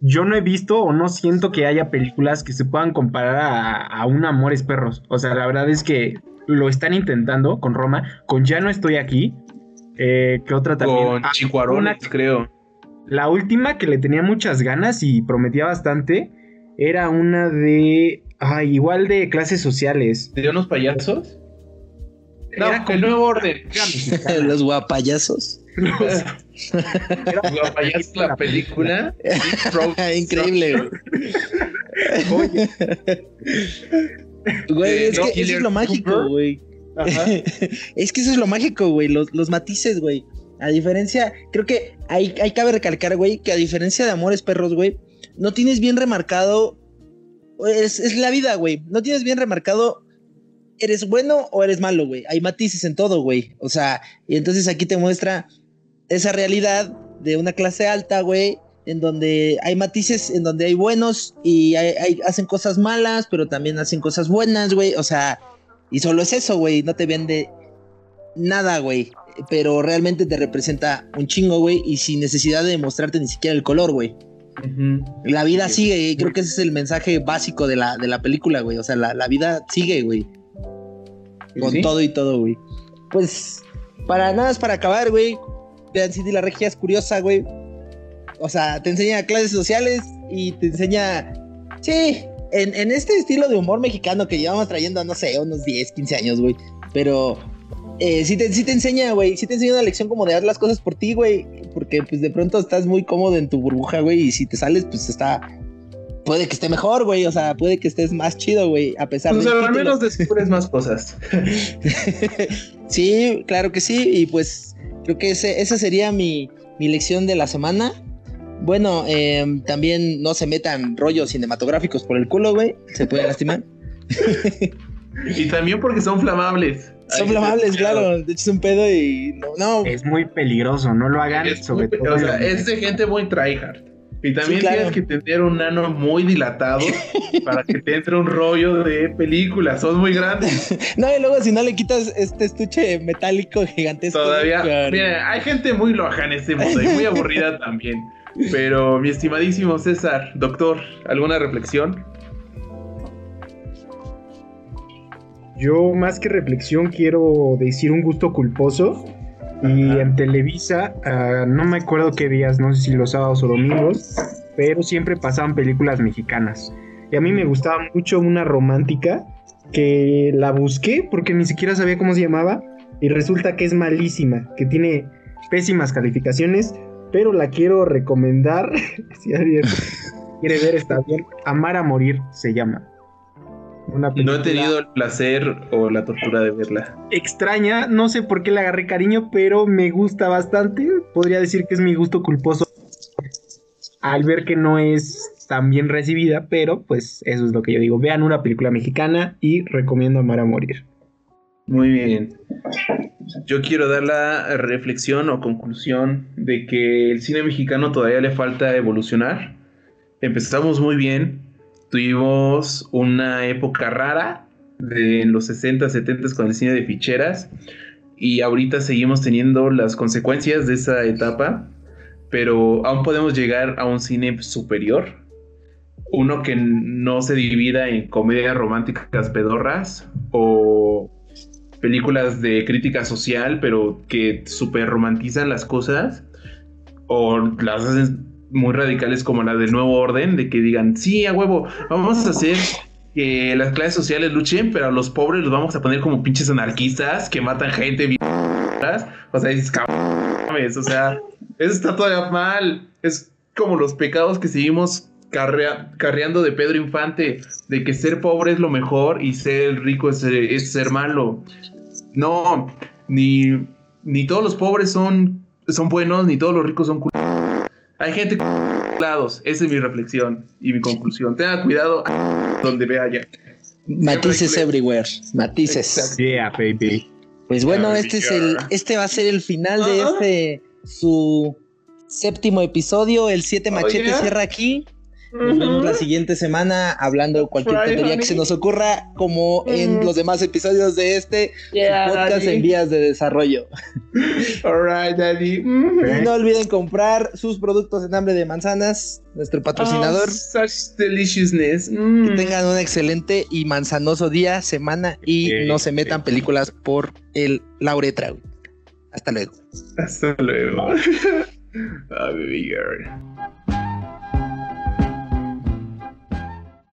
[0.00, 3.86] yo no he visto o no siento que haya películas que se puedan comparar a,
[3.86, 5.02] a un Amores Perros.
[5.08, 6.18] O sea, la verdad es que
[6.50, 9.34] lo están intentando con Roma, con Ya no estoy aquí.
[9.96, 11.06] Eh, ¿Qué otra también?
[11.06, 11.30] Con Ah,
[11.72, 12.50] una- creo.
[13.06, 16.30] la última que le tenía muchas ganas y prometía bastante
[16.78, 18.22] era una de.
[18.38, 20.32] ay, igual de clases sociales.
[20.34, 21.36] ¿De unos payasos?
[22.56, 23.58] No, Era como- el nuevo orden.
[24.44, 25.60] Los guapayazos.
[25.76, 26.24] Los-
[28.16, 29.14] la película.
[30.16, 30.90] Increíble, güey.
[32.32, 32.68] Oye,
[34.68, 36.60] Güey, Eh, es no, que eso es lo mágico, güey.
[37.96, 39.08] Es que eso es lo mágico, güey.
[39.08, 40.24] Los, los matices, güey.
[40.60, 44.74] A diferencia, creo que hay, hay cabe recalcar, güey, que a diferencia de Amores Perros,
[44.74, 44.98] güey,
[45.36, 46.78] no tienes bien remarcado.
[47.66, 48.82] Es, es la vida, güey.
[48.88, 50.04] No tienes bien remarcado.
[50.78, 52.24] ¿Eres bueno o eres malo, güey?
[52.28, 53.54] Hay matices en todo, güey.
[53.58, 55.46] O sea, y entonces aquí te muestra
[56.08, 58.58] esa realidad de una clase alta, güey,
[58.90, 63.46] en donde hay matices, en donde hay buenos y hay- hay- hacen cosas malas, pero
[63.46, 64.94] también hacen cosas buenas, güey.
[64.96, 65.38] O sea,
[65.90, 66.82] y solo es eso, güey.
[66.82, 67.48] No te vende
[68.34, 69.12] nada, güey.
[69.48, 71.82] Pero realmente te representa un chingo, güey.
[71.86, 74.14] Y sin necesidad de mostrarte ni siquiera el color, güey.
[75.24, 75.74] La vida Sí.
[75.84, 78.76] sigue, y creo que ese es el mensaje básico de la, de la película, güey.
[78.78, 80.26] O sea, la, la vida sigue, güey.
[81.60, 81.80] Con Sí.
[81.80, 82.56] todo y todo, güey.
[83.12, 83.62] Pues,
[84.06, 85.38] para nada más para acabar, güey.
[85.94, 87.44] Vean Cindy la Regia es curiosa, güey.
[88.40, 91.32] O sea, te enseña clases sociales y te enseña.
[91.80, 95.92] Sí, en, en este estilo de humor mexicano que llevamos trayendo, no sé, unos 10,
[95.92, 96.56] 15 años, güey.
[96.92, 97.38] Pero
[98.00, 99.36] eh, sí, te, sí te enseña, güey.
[99.36, 101.46] Sí te enseña una lección como de hacer las cosas por ti, güey.
[101.74, 104.20] Porque, pues, de pronto estás muy cómodo en tu burbuja, güey.
[104.20, 105.40] Y si te sales, pues está.
[106.24, 107.26] Puede que esté mejor, güey.
[107.26, 108.94] O sea, puede que estés más chido, güey.
[108.98, 109.78] A pesar Pues del al título.
[109.84, 111.16] menos descubres más cosas.
[112.88, 114.08] sí, claro que sí.
[114.12, 114.74] Y pues
[115.04, 117.92] creo que ese, esa sería mi, mi lección de la semana.
[118.62, 122.76] Bueno, eh, también no se metan rollos cinematográficos por el culo, güey.
[122.94, 123.62] Se pueden lastimar.
[125.36, 126.92] Y también porque son flamables.
[127.08, 128.18] Son flamables, claro.
[128.18, 129.48] De hecho, es un pedo y no.
[129.58, 129.84] no.
[129.86, 132.14] es muy peligroso, no lo hagan, Es, sobre muy- todo.
[132.14, 133.82] o sea, en- es de gente muy tryhard.
[134.22, 134.90] Y también Sí, claro.
[134.90, 136.84] tienes que tener un nano muy dilatado
[137.44, 139.80] para que te entre un rollo de películas.
[139.80, 140.76] Son muy grandes.
[140.98, 144.18] No, y luego si no le quitas este estuche metálico gigantesco.
[144.18, 144.62] Todavía.
[144.92, 147.96] Mira, hay gente muy loja en este mundo y muy aburrida también.
[148.52, 152.04] Pero, mi estimadísimo César, doctor, ¿alguna reflexión?
[155.56, 159.04] Yo más que reflexión quiero decir un gusto culposo.
[159.62, 163.48] Y en Televisa, ah, no me acuerdo qué días, no sé si los sábados o
[163.48, 164.16] domingos,
[164.56, 166.74] pero siempre pasaban películas mexicanas.
[167.10, 169.24] Y a mí me gustaba mucho una romántica
[169.72, 172.62] que la busqué porque ni siquiera sabía cómo se llamaba
[173.00, 175.06] y resulta que es malísima, que tiene
[175.50, 176.74] pésimas calificaciones,
[177.12, 178.70] pero la quiero recomendar.
[179.20, 179.62] si alguien
[180.40, 181.24] quiere ver, está bien.
[181.44, 182.89] Amar a morir se llama.
[183.88, 186.96] Una No he tenido el placer o la tortura de verla.
[187.10, 190.88] extraña, no sé por qué le agarré cariño, pero me gusta bastante.
[191.12, 192.66] Podría decir que es mi gusto culposo
[194.00, 197.80] al ver que no es tan bien recibida, pero pues eso es lo que yo
[197.80, 197.98] digo.
[197.98, 200.84] Vean una película mexicana y recomiendo Amar a Morir.
[201.66, 202.36] Muy bien.
[203.46, 208.74] Yo quiero dar la reflexión o conclusión de que el cine mexicano todavía le falta
[208.76, 209.56] evolucionar.
[210.20, 211.42] Empezamos muy bien.
[211.90, 214.46] Tuvimos una época rara
[214.78, 217.50] de los 60, 70 con el cine de ficheras.
[218.16, 221.68] Y ahorita seguimos teniendo las consecuencias de esa etapa.
[222.30, 225.08] Pero aún podemos llegar a un cine superior.
[226.12, 231.10] Uno que no se divida en comedias románticas pedorras o
[231.80, 236.24] películas de crítica social, pero que super romantizan las cosas,
[237.06, 241.32] o las hacen muy radicales como la del nuevo orden, de que digan, sí, a
[241.32, 242.56] huevo, vamos a hacer
[243.14, 246.50] que las clases sociales luchen, pero a los pobres los vamos a poner como pinches
[246.50, 248.16] anarquistas que matan gente,
[249.32, 251.18] o sea, dices, cabrones, o sea,
[251.58, 257.40] eso está todavía mal, es como los pecados que seguimos carrea- carreando de Pedro Infante,
[257.68, 261.42] de que ser pobre es lo mejor y ser rico es es ser malo.
[262.14, 262.74] No,
[263.08, 263.66] ni,
[264.02, 267.00] ni todos los pobres son, son buenos, ni todos los ricos son
[268.00, 268.36] Hay gente
[268.98, 269.42] lados.
[269.44, 271.36] Esa es mi reflexión y mi conclusión.
[271.36, 272.02] Tenga cuidado
[272.62, 273.28] donde vaya.
[273.86, 275.08] Matices everywhere.
[275.34, 275.98] Matices.
[275.98, 276.22] Exacto.
[276.22, 277.10] Yeah, baby.
[277.48, 281.56] Pues bueno, Yeah, este es el, este va a ser el final de este su
[282.06, 283.28] séptimo episodio.
[283.28, 284.18] El 7 Oh, machete yeah.
[284.20, 284.86] cierra aquí.
[285.32, 290.16] Nos vemos la siguiente semana hablando cualquier tontería que se nos ocurra, como en los
[290.16, 292.56] demás episodios de este Yeah, podcast daddy.
[292.56, 293.68] en vías de desarrollo.
[294.64, 295.56] All right, daddy.
[295.56, 300.28] Y no olviden comprar sus productos en hambre de manzanas, nuestro patrocinador.
[300.28, 301.90] Oh, such deliciousness.
[301.90, 302.28] Mm.
[302.28, 307.62] Que tengan un excelente y manzanoso día, semana y no se metan películas por el
[307.78, 308.34] Lauretra.
[309.12, 309.52] Hasta luego.
[309.98, 310.88] Hasta luego.
[312.10, 313.79] Ah, baby girl.